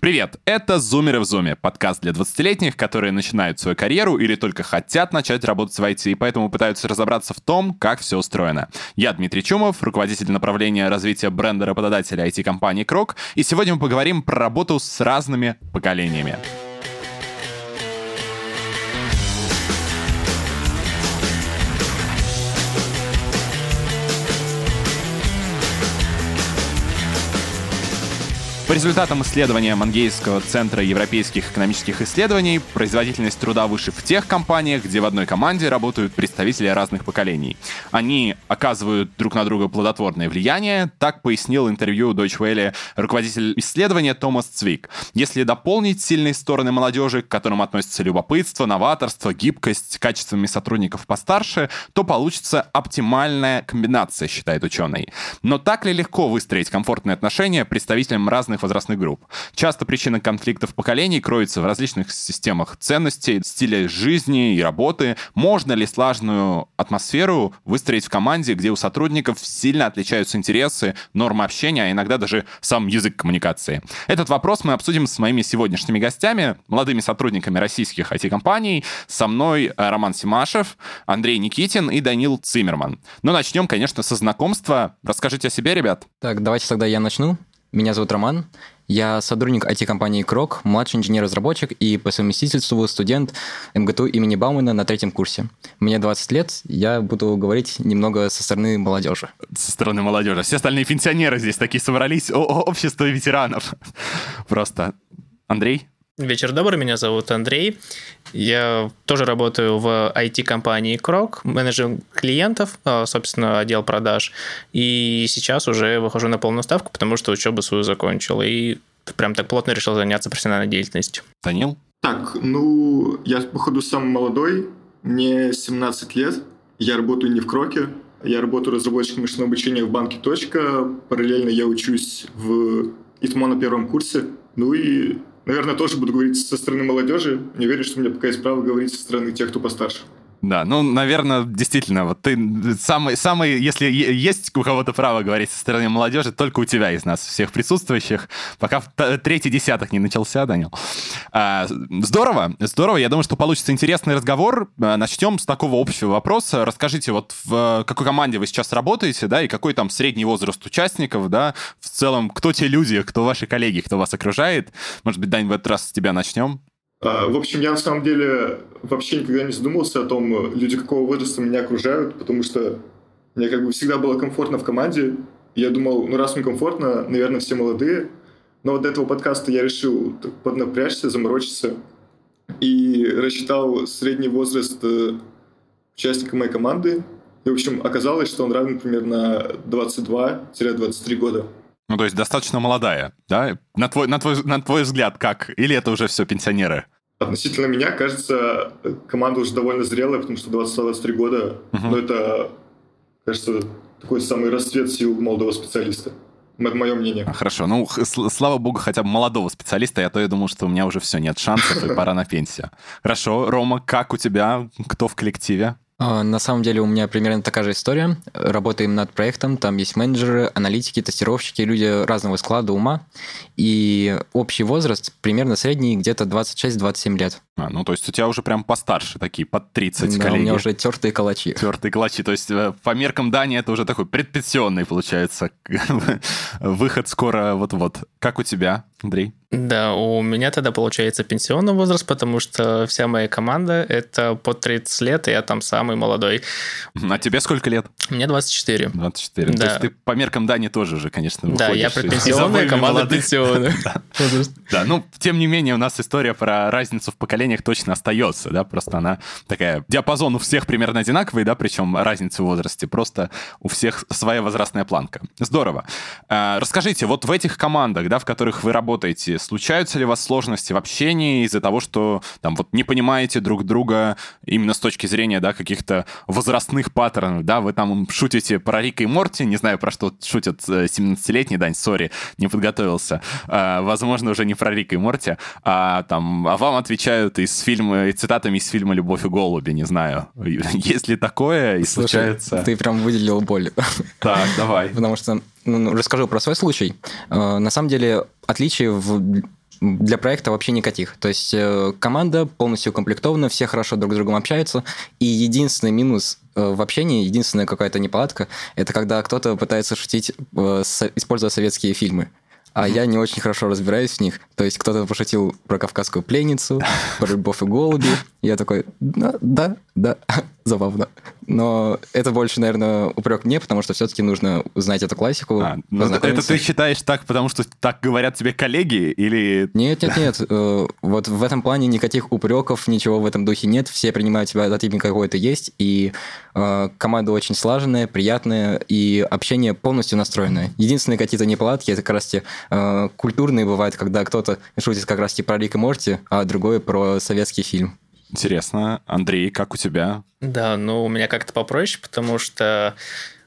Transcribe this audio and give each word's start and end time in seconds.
Привет, 0.00 0.40
это 0.46 0.78
«Зумеры 0.78 1.20
в 1.20 1.24
Зуме», 1.24 1.56
подкаст 1.56 2.00
для 2.00 2.12
20-летних, 2.12 2.74
которые 2.74 3.12
начинают 3.12 3.60
свою 3.60 3.76
карьеру 3.76 4.16
или 4.16 4.34
только 4.34 4.62
хотят 4.62 5.12
начать 5.12 5.44
работать 5.44 5.78
в 5.78 5.82
IT, 5.82 6.12
и 6.12 6.14
поэтому 6.14 6.48
пытаются 6.48 6.88
разобраться 6.88 7.34
в 7.34 7.40
том, 7.42 7.74
как 7.74 8.00
все 8.00 8.16
устроено. 8.16 8.70
Я 8.96 9.12
Дмитрий 9.12 9.42
Чумов, 9.42 9.82
руководитель 9.82 10.32
направления 10.32 10.88
развития 10.88 11.28
бренда 11.28 11.66
работодателя 11.66 12.26
IT-компании 12.26 12.84
«Крок», 12.84 13.16
и 13.34 13.42
сегодня 13.42 13.74
мы 13.74 13.80
поговорим 13.80 14.22
про 14.22 14.38
работу 14.38 14.78
с 14.78 15.00
разными 15.02 15.56
поколениями. 15.70 16.38
По 28.70 28.74
результатам 28.74 29.22
исследования 29.22 29.74
Мангейского 29.74 30.40
центра 30.40 30.80
европейских 30.80 31.50
экономических 31.50 32.02
исследований, 32.02 32.60
производительность 32.72 33.40
труда 33.40 33.66
выше 33.66 33.90
в 33.90 34.00
тех 34.04 34.28
компаниях, 34.28 34.84
где 34.84 35.00
в 35.00 35.06
одной 35.06 35.26
команде 35.26 35.68
работают 35.68 36.14
представители 36.14 36.68
разных 36.68 37.04
поколений. 37.04 37.56
Они 37.90 38.36
оказывают 38.46 39.10
друг 39.18 39.34
на 39.34 39.44
друга 39.44 39.66
плодотворное 39.66 40.28
влияние, 40.28 40.92
так 41.00 41.20
пояснил 41.22 41.68
интервью 41.68 42.12
Deutsche 42.12 42.38
Welle 42.38 42.72
руководитель 42.94 43.54
исследования 43.56 44.14
Томас 44.14 44.46
Цвик. 44.46 44.88
Если 45.14 45.42
дополнить 45.42 46.00
сильные 46.00 46.32
стороны 46.32 46.70
молодежи, 46.70 47.22
к 47.22 47.28
которым 47.28 47.62
относятся 47.62 48.04
любопытство, 48.04 48.66
новаторство, 48.66 49.34
гибкость, 49.34 49.98
качествами 49.98 50.46
сотрудников 50.46 51.08
постарше, 51.08 51.70
то 51.92 52.04
получится 52.04 52.60
оптимальная 52.72 53.62
комбинация, 53.62 54.28
считает 54.28 54.62
ученый. 54.62 55.08
Но 55.42 55.58
так 55.58 55.84
ли 55.84 55.92
легко 55.92 56.28
выстроить 56.28 56.70
комфортные 56.70 57.14
отношения 57.14 57.64
представителям 57.64 58.28
разных 58.28 58.59
разных 58.62 58.80
возрастных 58.80 58.98
групп. 58.98 59.24
Часто 59.54 59.84
причина 59.84 60.20
конфликтов 60.20 60.74
поколений 60.74 61.20
кроется 61.20 61.60
в 61.60 61.66
различных 61.66 62.12
системах 62.12 62.76
ценностей, 62.78 63.40
стиля 63.44 63.88
жизни 63.88 64.54
и 64.54 64.62
работы. 64.62 65.16
Можно 65.34 65.72
ли 65.72 65.86
слаженную 65.86 66.68
атмосферу 66.76 67.54
выстроить 67.64 68.06
в 68.06 68.10
команде, 68.10 68.54
где 68.54 68.70
у 68.70 68.76
сотрудников 68.76 69.38
сильно 69.40 69.86
отличаются 69.86 70.38
интересы, 70.38 70.94
нормы 71.14 71.44
общения, 71.44 71.84
а 71.84 71.90
иногда 71.90 72.16
даже 72.18 72.44
сам 72.60 72.86
язык 72.86 73.16
коммуникации? 73.16 73.82
Этот 74.06 74.28
вопрос 74.28 74.64
мы 74.64 74.72
обсудим 74.72 75.06
с 75.06 75.18
моими 75.18 75.42
сегодняшними 75.42 75.98
гостями, 75.98 76.56
молодыми 76.68 77.00
сотрудниками 77.00 77.58
российских 77.58 78.12
IT-компаний. 78.12 78.84
Со 79.06 79.26
мной 79.26 79.66
э, 79.66 79.72
Роман 79.76 80.14
Симашев, 80.14 80.76
Андрей 81.06 81.38
Никитин 81.38 81.90
и 81.90 82.00
Данил 82.00 82.38
Циммерман. 82.38 82.98
Но 83.22 83.32
начнем, 83.32 83.66
конечно, 83.66 84.02
со 84.02 84.16
знакомства. 84.16 84.96
Расскажите 85.02 85.48
о 85.48 85.50
себе, 85.50 85.74
ребят. 85.74 86.06
Так, 86.20 86.42
давайте 86.42 86.68
тогда 86.68 86.86
я 86.86 87.00
начну. 87.00 87.36
Меня 87.72 87.94
зовут 87.94 88.10
Роман. 88.10 88.46
Я 88.88 89.20
сотрудник 89.20 89.64
IT-компании 89.64 90.22
Крок, 90.24 90.62
младший 90.64 90.98
инженер-разработчик 90.98 91.70
и 91.70 91.96
по 91.98 92.10
совместительству 92.10 92.84
студент 92.88 93.32
МГТУ 93.76 94.06
имени 94.06 94.34
Баумана 94.34 94.72
на 94.72 94.84
третьем 94.84 95.12
курсе. 95.12 95.48
Мне 95.78 96.00
20 96.00 96.32
лет, 96.32 96.60
я 96.64 97.00
буду 97.00 97.36
говорить 97.36 97.78
немного 97.78 98.28
со 98.28 98.42
стороны 98.42 98.76
молодежи. 98.76 99.30
Со 99.56 99.70
стороны 99.70 100.02
молодежи. 100.02 100.42
Все 100.42 100.56
остальные 100.56 100.84
пенсионеры 100.84 101.38
здесь 101.38 101.56
такие 101.56 101.80
собрались. 101.80 102.32
О, 102.32 102.42
общество 102.42 103.04
ветеранов. 103.04 103.74
Просто. 104.48 104.94
Андрей? 105.46 105.86
Вечер 106.20 106.52
добрый, 106.52 106.78
меня 106.78 106.98
зовут 106.98 107.30
Андрей. 107.30 107.78
Я 108.34 108.90
тоже 109.06 109.24
работаю 109.24 109.78
в 109.78 110.12
IT-компании 110.14 110.98
Крок, 110.98 111.42
менеджер 111.44 111.96
клиентов, 112.12 112.78
а, 112.84 113.06
собственно, 113.06 113.58
отдел 113.58 113.82
продаж. 113.82 114.30
И 114.74 115.24
сейчас 115.28 115.66
уже 115.66 115.98
выхожу 115.98 116.28
на 116.28 116.36
полную 116.36 116.62
ставку, 116.62 116.92
потому 116.92 117.16
что 117.16 117.32
учебу 117.32 117.62
свою 117.62 117.84
закончил. 117.84 118.42
И 118.42 118.76
прям 119.16 119.34
так 119.34 119.48
плотно 119.48 119.70
решил 119.70 119.94
заняться 119.94 120.28
профессиональной 120.28 120.66
деятельностью. 120.66 121.24
Данил? 121.42 121.78
Так, 122.02 122.34
ну, 122.34 123.18
я, 123.24 123.40
походу, 123.40 123.80
самый 123.80 124.10
молодой. 124.10 124.68
Мне 125.02 125.54
17 125.54 126.16
лет. 126.16 126.42
Я 126.78 126.98
работаю 126.98 127.32
не 127.32 127.40
в 127.40 127.46
Кроке. 127.46 127.88
Я 128.22 128.42
работаю 128.42 128.74
разработчиком 128.74 129.22
машинного 129.22 129.46
обучения 129.46 129.84
в 129.84 129.90
банке 129.90 130.18
«Точка». 130.18 130.86
Параллельно 131.08 131.48
я 131.48 131.64
учусь 131.64 132.26
в 132.34 132.90
ИТМО 133.22 133.46
на 133.46 133.58
первом 133.58 133.88
курсе. 133.88 134.26
Ну 134.56 134.74
и 134.74 135.16
наверное, 135.46 135.74
тоже 135.74 135.96
буду 135.96 136.12
говорить 136.12 136.38
со 136.38 136.56
стороны 136.56 136.84
молодежи. 136.84 137.40
Не 137.56 137.66
верю, 137.66 137.84
что 137.84 137.98
у 137.98 138.02
меня 138.02 138.12
пока 138.12 138.28
есть 138.28 138.42
право 138.42 138.62
говорить 138.62 138.92
со 138.92 139.00
стороны 139.00 139.32
тех, 139.32 139.50
кто 139.50 139.60
постарше. 139.60 140.00
Да, 140.42 140.64
ну, 140.64 140.82
наверное, 140.82 141.44
действительно, 141.44 142.06
вот 142.06 142.22
ты 142.22 142.38
самый, 142.78 143.16
самый, 143.16 143.60
если 143.60 143.86
есть 143.90 144.56
у 144.56 144.62
кого-то 144.62 144.94
право 144.94 145.22
говорить 145.22 145.50
со 145.50 145.58
стороны 145.58 145.88
молодежи, 145.90 146.32
только 146.32 146.60
у 146.60 146.64
тебя 146.64 146.92
из 146.92 147.04
нас, 147.04 147.20
всех 147.20 147.52
присутствующих, 147.52 148.28
пока 148.58 148.80
третий 149.22 149.50
десяток 149.50 149.92
не 149.92 149.98
начался, 149.98 150.46
Данил. 150.46 150.72
А, 151.30 151.66
здорово, 151.68 152.54
здорово, 152.58 152.96
я 152.96 153.10
думаю, 153.10 153.24
что 153.24 153.36
получится 153.36 153.72
интересный 153.72 154.14
разговор. 154.14 154.70
А, 154.80 154.96
начнем 154.96 155.38
с 155.38 155.44
такого 155.44 155.78
общего 155.80 156.12
вопроса. 156.12 156.64
Расскажите, 156.64 157.12
вот 157.12 157.34
в 157.44 157.84
какой 157.86 158.06
команде 158.06 158.38
вы 158.38 158.46
сейчас 158.46 158.72
работаете, 158.72 159.26
да, 159.26 159.42
и 159.42 159.48
какой 159.48 159.74
там 159.74 159.90
средний 159.90 160.24
возраст 160.24 160.64
участников, 160.64 161.28
да, 161.28 161.54
в 161.80 161.88
целом, 161.90 162.30
кто 162.30 162.52
те 162.54 162.66
люди, 162.66 163.02
кто 163.02 163.24
ваши 163.24 163.46
коллеги, 163.46 163.80
кто 163.80 163.98
вас 163.98 164.14
окружает? 164.14 164.72
Может 165.04 165.20
быть, 165.20 165.28
Дань, 165.28 165.46
в 165.46 165.52
этот 165.52 165.66
раз 165.66 165.88
с 165.88 165.92
тебя 165.92 166.14
начнем? 166.14 166.60
А, 167.02 167.26
в 167.28 167.36
общем, 167.36 167.60
я 167.60 167.70
на 167.70 167.76
самом 167.78 168.02
деле 168.02 168.60
вообще 168.82 169.20
никогда 169.20 169.44
не 169.44 169.52
задумывался 169.52 170.02
о 170.02 170.06
том, 170.06 170.54
люди 170.54 170.76
какого 170.76 171.06
возраста 171.06 171.40
меня 171.40 171.60
окружают, 171.60 172.14
потому 172.18 172.42
что 172.42 172.78
мне 173.34 173.48
как 173.48 173.64
бы 173.64 173.72
всегда 173.72 173.96
было 173.96 174.18
комфортно 174.18 174.58
в 174.58 174.64
команде. 174.64 175.14
Я 175.54 175.70
думал, 175.70 176.06
ну 176.06 176.16
раз 176.18 176.34
мне 176.34 176.44
комфортно, 176.44 177.08
наверное, 177.08 177.40
все 177.40 177.54
молодые. 177.54 178.10
Но 178.62 178.72
вот 178.72 178.82
до 178.82 178.90
этого 178.90 179.06
подкаста 179.06 179.50
я 179.50 179.62
решил 179.62 180.14
поднапрячься, 180.42 181.08
заморочиться 181.08 181.74
и 182.60 183.06
рассчитал 183.06 183.86
средний 183.86 184.28
возраст 184.28 184.78
э, 184.82 185.14
участника 185.96 186.36
моей 186.36 186.50
команды. 186.50 187.02
И, 187.44 187.48
в 187.48 187.54
общем, 187.54 187.80
оказалось, 187.82 188.28
что 188.28 188.44
он 188.44 188.52
равен 188.52 188.78
примерно 188.78 189.52
22-23 189.66 191.16
года. 191.16 191.46
Ну, 191.88 191.96
то 191.96 192.04
есть 192.04 192.14
достаточно 192.14 192.60
молодая, 192.60 193.14
да? 193.28 193.58
На 193.74 193.88
твой, 193.88 194.06
на, 194.06 194.18
твой, 194.18 194.44
на 194.44 194.60
твой 194.60 194.82
взгляд, 194.82 195.16
как? 195.16 195.50
Или 195.56 195.74
это 195.74 195.90
уже 195.90 196.06
все 196.06 196.26
пенсионеры? 196.26 196.84
Относительно 197.20 197.66
меня, 197.66 197.90
кажется, 197.90 198.72
команда 199.06 199.40
уже 199.40 199.54
довольно 199.54 199.84
зрелая, 199.84 200.20
потому 200.20 200.38
что 200.38 200.50
20-23 200.50 201.12
года, 201.12 201.58
uh-huh. 201.70 201.90
но 201.90 201.98
это, 201.98 202.50
кажется, 203.26 203.60
такой 204.00 204.22
самый 204.22 204.48
расцвет 204.48 204.90
сил 204.90 205.20
молодого 205.20 205.52
специалиста. 205.52 206.12
Это 206.58 206.74
мое 206.74 206.94
мнение. 206.94 207.24
А, 207.26 207.32
хорошо. 207.34 207.66
Ну, 207.66 207.86
слава 208.04 208.58
богу, 208.58 208.78
хотя 208.78 209.02
бы 209.02 209.08
молодого 209.08 209.50
специалиста, 209.50 210.00
я 210.00 210.10
то 210.10 210.18
я 210.18 210.28
думал, 210.28 210.48
что 210.48 210.64
у 210.64 210.68
меня 210.68 210.86
уже 210.86 210.98
все, 210.98 211.18
нет 211.18 211.38
шансов, 211.38 211.84
и 211.84 211.94
пора 211.94 212.14
на 212.14 212.24
пенсию. 212.24 212.70
Хорошо. 213.02 213.50
Рома, 213.50 213.80
как 213.80 214.12
у 214.12 214.16
тебя? 214.16 214.68
Кто 214.88 215.06
в 215.06 215.14
коллективе? 215.14 215.76
А, 216.02 216.22
на 216.22 216.38
самом 216.38 216.62
деле 216.62 216.80
у 216.80 216.86
меня 216.86 217.06
примерно 217.08 217.42
такая 217.42 217.62
же 217.62 217.72
история. 217.72 218.16
Работаем 218.32 218.94
над 218.94 219.12
проектом, 219.12 219.58
там 219.58 219.76
есть 219.76 219.96
менеджеры, 219.96 220.50
аналитики, 220.54 221.02
тестировщики, 221.02 221.60
люди 221.60 222.04
разного 222.06 222.36
склада 222.36 222.72
ума. 222.72 223.02
И 223.58 224.18
общий 224.32 224.62
возраст 224.62 225.12
примерно 225.20 225.56
средний 225.56 225.98
где-то 225.98 226.24
26-27 226.24 227.18
лет. 227.18 227.42
А, 227.56 227.68
ну, 227.68 227.84
то 227.84 227.92
есть 227.92 228.08
у 228.08 228.12
тебя 228.12 228.28
уже 228.28 228.40
прям 228.40 228.64
постарше 228.64 229.18
такие, 229.18 229.44
под 229.44 229.74
30 229.74 230.16
да, 230.16 230.24
коллеги. 230.24 230.38
у 230.38 230.42
меня 230.42 230.54
уже 230.54 230.72
тертые 230.72 231.12
калачи. 231.12 231.52
Тертые 231.52 231.92
калачи. 231.92 232.22
То 232.22 232.32
есть 232.32 232.50
э, 232.50 232.72
по 232.82 232.94
меркам 232.94 233.30
Дани 233.30 233.58
это 233.58 233.70
уже 233.70 233.84
такой 233.84 234.06
предпенсионный, 234.06 234.86
получается, 234.86 235.50
выход 236.60 237.08
скоро 237.08 237.56
вот-вот. 237.56 237.98
Как 238.18 238.38
у 238.38 238.42
тебя, 238.42 238.84
Андрей? 239.02 239.32
Да, 239.50 239.94
у 239.94 240.22
меня 240.22 240.52
тогда 240.52 240.70
получается 240.70 241.24
пенсионный 241.24 241.72
возраст, 241.72 242.06
потому 242.06 242.38
что 242.38 242.86
вся 242.86 243.08
моя 243.08 243.26
команда 243.26 243.84
это 243.88 244.36
под 244.36 244.60
30 244.60 245.00
лет, 245.00 245.26
и 245.26 245.32
я 245.32 245.42
там 245.42 245.60
самый 245.60 245.96
молодой. 245.96 246.42
А 246.94 247.18
тебе 247.18 247.40
сколько 247.40 247.68
лет? 247.68 247.86
Мне 248.10 248.28
24. 248.28 248.90
24. 248.90 249.52
Да. 249.52 249.58
То 249.58 249.64
есть 249.64 249.80
ты 249.80 249.90
по 249.90 250.12
меркам 250.12 250.46
Дани 250.46 250.68
тоже 250.68 250.96
уже, 250.96 251.10
конечно, 251.10 251.48
выходишь. 251.48 251.66
Да, 251.68 251.74
я 251.74 251.90
про 251.90 252.02
пенсионную, 252.02 252.68
команда 252.68 253.06
пенсионная. 253.06 253.74
Да, 254.70 254.84
ну, 254.84 255.04
тем 255.18 255.38
не 255.38 255.46
менее, 255.46 255.74
у 255.74 255.78
нас 255.78 255.98
история 255.98 256.34
про 256.34 256.70
разницу 256.70 257.10
в 257.10 257.16
поколениях 257.16 257.62
точно 257.62 257.94
остается, 257.94 258.50
да, 258.50 258.62
просто 258.62 258.98
она 258.98 259.18
такая, 259.48 259.84
диапазон 259.88 260.36
у 260.36 260.38
всех 260.38 260.66
примерно 260.66 261.00
одинаковый, 261.00 261.44
да, 261.44 261.54
причем 261.54 261.96
разница 261.96 262.42
в 262.42 262.46
возрасте, 262.46 262.86
просто 262.86 263.30
у 263.60 263.68
всех 263.68 264.04
своя 264.10 264.42
возрастная 264.42 264.84
планка. 264.84 265.22
Здорово. 265.38 265.86
А, 266.28 266.60
расскажите, 266.60 267.06
вот 267.06 267.24
в 267.24 267.30
этих 267.30 267.56
командах, 267.56 268.08
да, 268.08 268.18
в 268.18 268.24
которых 268.24 268.62
вы 268.62 268.72
работаете, 268.72 268.89
случаются 269.38 269.98
ли 269.98 270.04
у 270.04 270.08
вас 270.08 270.22
сложности 270.22 270.72
в 270.72 270.76
общении 270.76 271.44
из-за 271.44 271.60
того, 271.60 271.80
что 271.80 272.22
там 272.40 272.56
вот 272.56 272.68
не 272.72 272.84
понимаете 272.84 273.40
друг 273.40 273.64
друга 273.64 274.16
именно 274.44 274.74
с 274.74 274.78
точки 274.78 275.06
зрения, 275.06 275.40
да, 275.40 275.52
каких-то 275.52 276.06
возрастных 276.26 276.92
паттернов, 276.92 277.44
да, 277.44 277.60
вы 277.60 277.72
там 277.72 278.08
шутите 278.10 278.58
про 278.58 278.82
Рика 278.82 279.02
и 279.02 279.06
Морти, 279.06 279.44
не 279.44 279.56
знаю, 279.56 279.78
про 279.78 279.90
что 279.90 280.12
шутят 280.22 280.60
17-летний, 280.60 281.56
Дань, 281.56 281.74
сори, 281.74 282.10
не 282.38 282.48
подготовился, 282.48 283.20
а, 283.46 283.82
возможно, 283.82 284.30
уже 284.30 284.44
не 284.44 284.54
про 284.54 284.70
Рика 284.70 284.94
и 284.94 284.98
Морти, 284.98 285.36
а 285.62 286.02
там, 286.04 286.46
а 286.46 286.56
вам 286.56 286.76
отвечают 286.76 287.38
из 287.38 287.60
фильма, 287.60 288.12
цитатами 288.12 288.58
из 288.58 288.68
фильма 288.68 288.94
«Любовь 288.94 289.24
и 289.24 289.28
голуби», 289.28 289.72
не 289.72 289.84
знаю, 289.84 290.28
есть 290.34 291.08
ли 291.08 291.16
такое? 291.16 291.78
И 291.78 291.84
Слушай, 291.84 292.08
случается... 292.08 292.62
ты 292.62 292.76
прям 292.76 292.98
выделил 293.00 293.40
боль. 293.40 293.70
Так, 294.18 294.48
давай. 294.56 294.88
Потому 294.94 295.16
что 295.16 295.40
расскажу 295.64 296.26
про 296.26 296.40
свой 296.40 296.56
случай. 296.56 296.94
Э, 297.28 297.58
на 297.58 297.70
самом 297.70 297.88
деле, 297.88 298.24
отличие 298.46 298.90
в 298.90 299.42
для 299.80 300.18
проекта 300.18 300.50
вообще 300.50 300.72
никаких. 300.72 301.16
То 301.18 301.28
есть 301.28 301.54
э, 301.54 301.92
команда 301.98 302.46
полностью 302.46 302.92
укомплектована, 302.92 303.48
все 303.48 303.66
хорошо 303.66 303.96
друг 303.96 304.12
с 304.12 304.16
другом 304.16 304.36
общаются, 304.36 304.84
и 305.18 305.24
единственный 305.24 305.90
минус 305.90 306.38
э, 306.54 306.62
в 306.62 306.82
общении, 306.82 307.24
единственная 307.24 307.66
какая-то 307.66 307.98
неполадка, 307.98 308.48
это 308.76 308.92
когда 308.92 309.22
кто-то 309.22 309.56
пытается 309.56 309.96
шутить, 309.96 310.32
э, 310.56 310.82
с, 310.84 311.10
используя 311.16 311.50
советские 311.50 311.94
фильмы 311.94 312.28
а 312.72 312.88
я 312.88 313.06
не 313.06 313.18
очень 313.18 313.42
хорошо 313.42 313.68
разбираюсь 313.68 314.12
в 314.12 314.20
них. 314.20 314.40
То 314.54 314.64
есть 314.64 314.78
кто-то 314.78 315.06
пошутил 315.06 315.56
про 315.66 315.78
кавказскую 315.78 316.22
пленницу, 316.22 316.80
про 317.18 317.26
любовь 317.26 317.62
и 317.62 317.64
голуби. 317.64 318.06
Я 318.42 318.56
такой, 318.56 318.84
да, 319.00 319.34
да, 319.40 319.76
да, 319.94 320.18
забавно. 320.70 321.08
Но 321.46 321.98
это 322.12 322.30
больше, 322.30 322.60
наверное, 322.60 323.06
упрек 323.08 323.44
мне, 323.44 323.60
потому 323.60 323.82
что 323.82 323.92
все-таки 323.92 324.22
нужно 324.22 324.62
узнать 324.74 325.02
эту 325.02 325.16
классику. 325.16 325.60
А, 325.60 325.78
ну 325.90 326.04
это 326.04 326.46
ты 326.46 326.58
считаешь 326.58 327.02
так, 327.02 327.24
потому 327.26 327.48
что 327.48 327.64
так 327.80 327.98
говорят 328.00 328.36
тебе 328.36 328.52
коллеги 328.52 329.10
или... 329.10 329.68
Нет, 329.74 330.02
нет, 330.02 330.16
нет. 330.16 330.40
Э, 330.48 330.86
вот 331.02 331.28
в 331.28 331.42
этом 331.42 331.62
плане 331.62 331.88
никаких 331.88 332.32
упреков, 332.32 332.86
ничего 332.86 333.20
в 333.20 333.26
этом 333.26 333.44
духе 333.44 333.66
нет. 333.66 333.88
Все 333.88 334.12
принимают 334.12 334.48
тебя 334.48 334.70
таким, 334.70 334.98
какой 334.98 335.28
ты 335.28 335.38
есть. 335.38 335.72
И 335.78 336.12
э, 336.54 336.88
команда 336.96 337.32
очень 337.32 337.56
слаженная, 337.56 338.06
приятная, 338.06 338.76
и 338.88 339.26
общение 339.28 339.74
полностью 339.74 340.18
настроенное. 340.18 340.70
Единственные 340.76 341.18
какие-то 341.18 341.46
неполадки, 341.46 341.90
это 341.90 342.02
как 342.02 342.14
раз 342.14 342.26
те 342.26 342.44
э, 342.70 343.08
культурные 343.16 343.66
бывают, 343.66 343.96
когда 343.96 344.24
кто-то 344.24 344.58
шутит 344.78 345.04
как 345.04 345.18
раз 345.18 345.34
про 345.34 345.58
Рик 345.58 345.74
и 345.74 345.78
Морти, 345.78 346.18
а 346.28 346.44
другой 346.44 346.78
про 346.80 347.18
советский 347.18 347.62
фильм. 347.62 347.98
Интересно. 348.30 349.02
Андрей, 349.06 349.50
как 349.50 349.74
у 349.74 349.76
тебя? 349.76 350.22
Да, 350.40 350.76
ну, 350.76 351.04
у 351.04 351.08
меня 351.08 351.26
как-то 351.26 351.52
попроще, 351.52 352.00
потому 352.00 352.38
что 352.38 352.94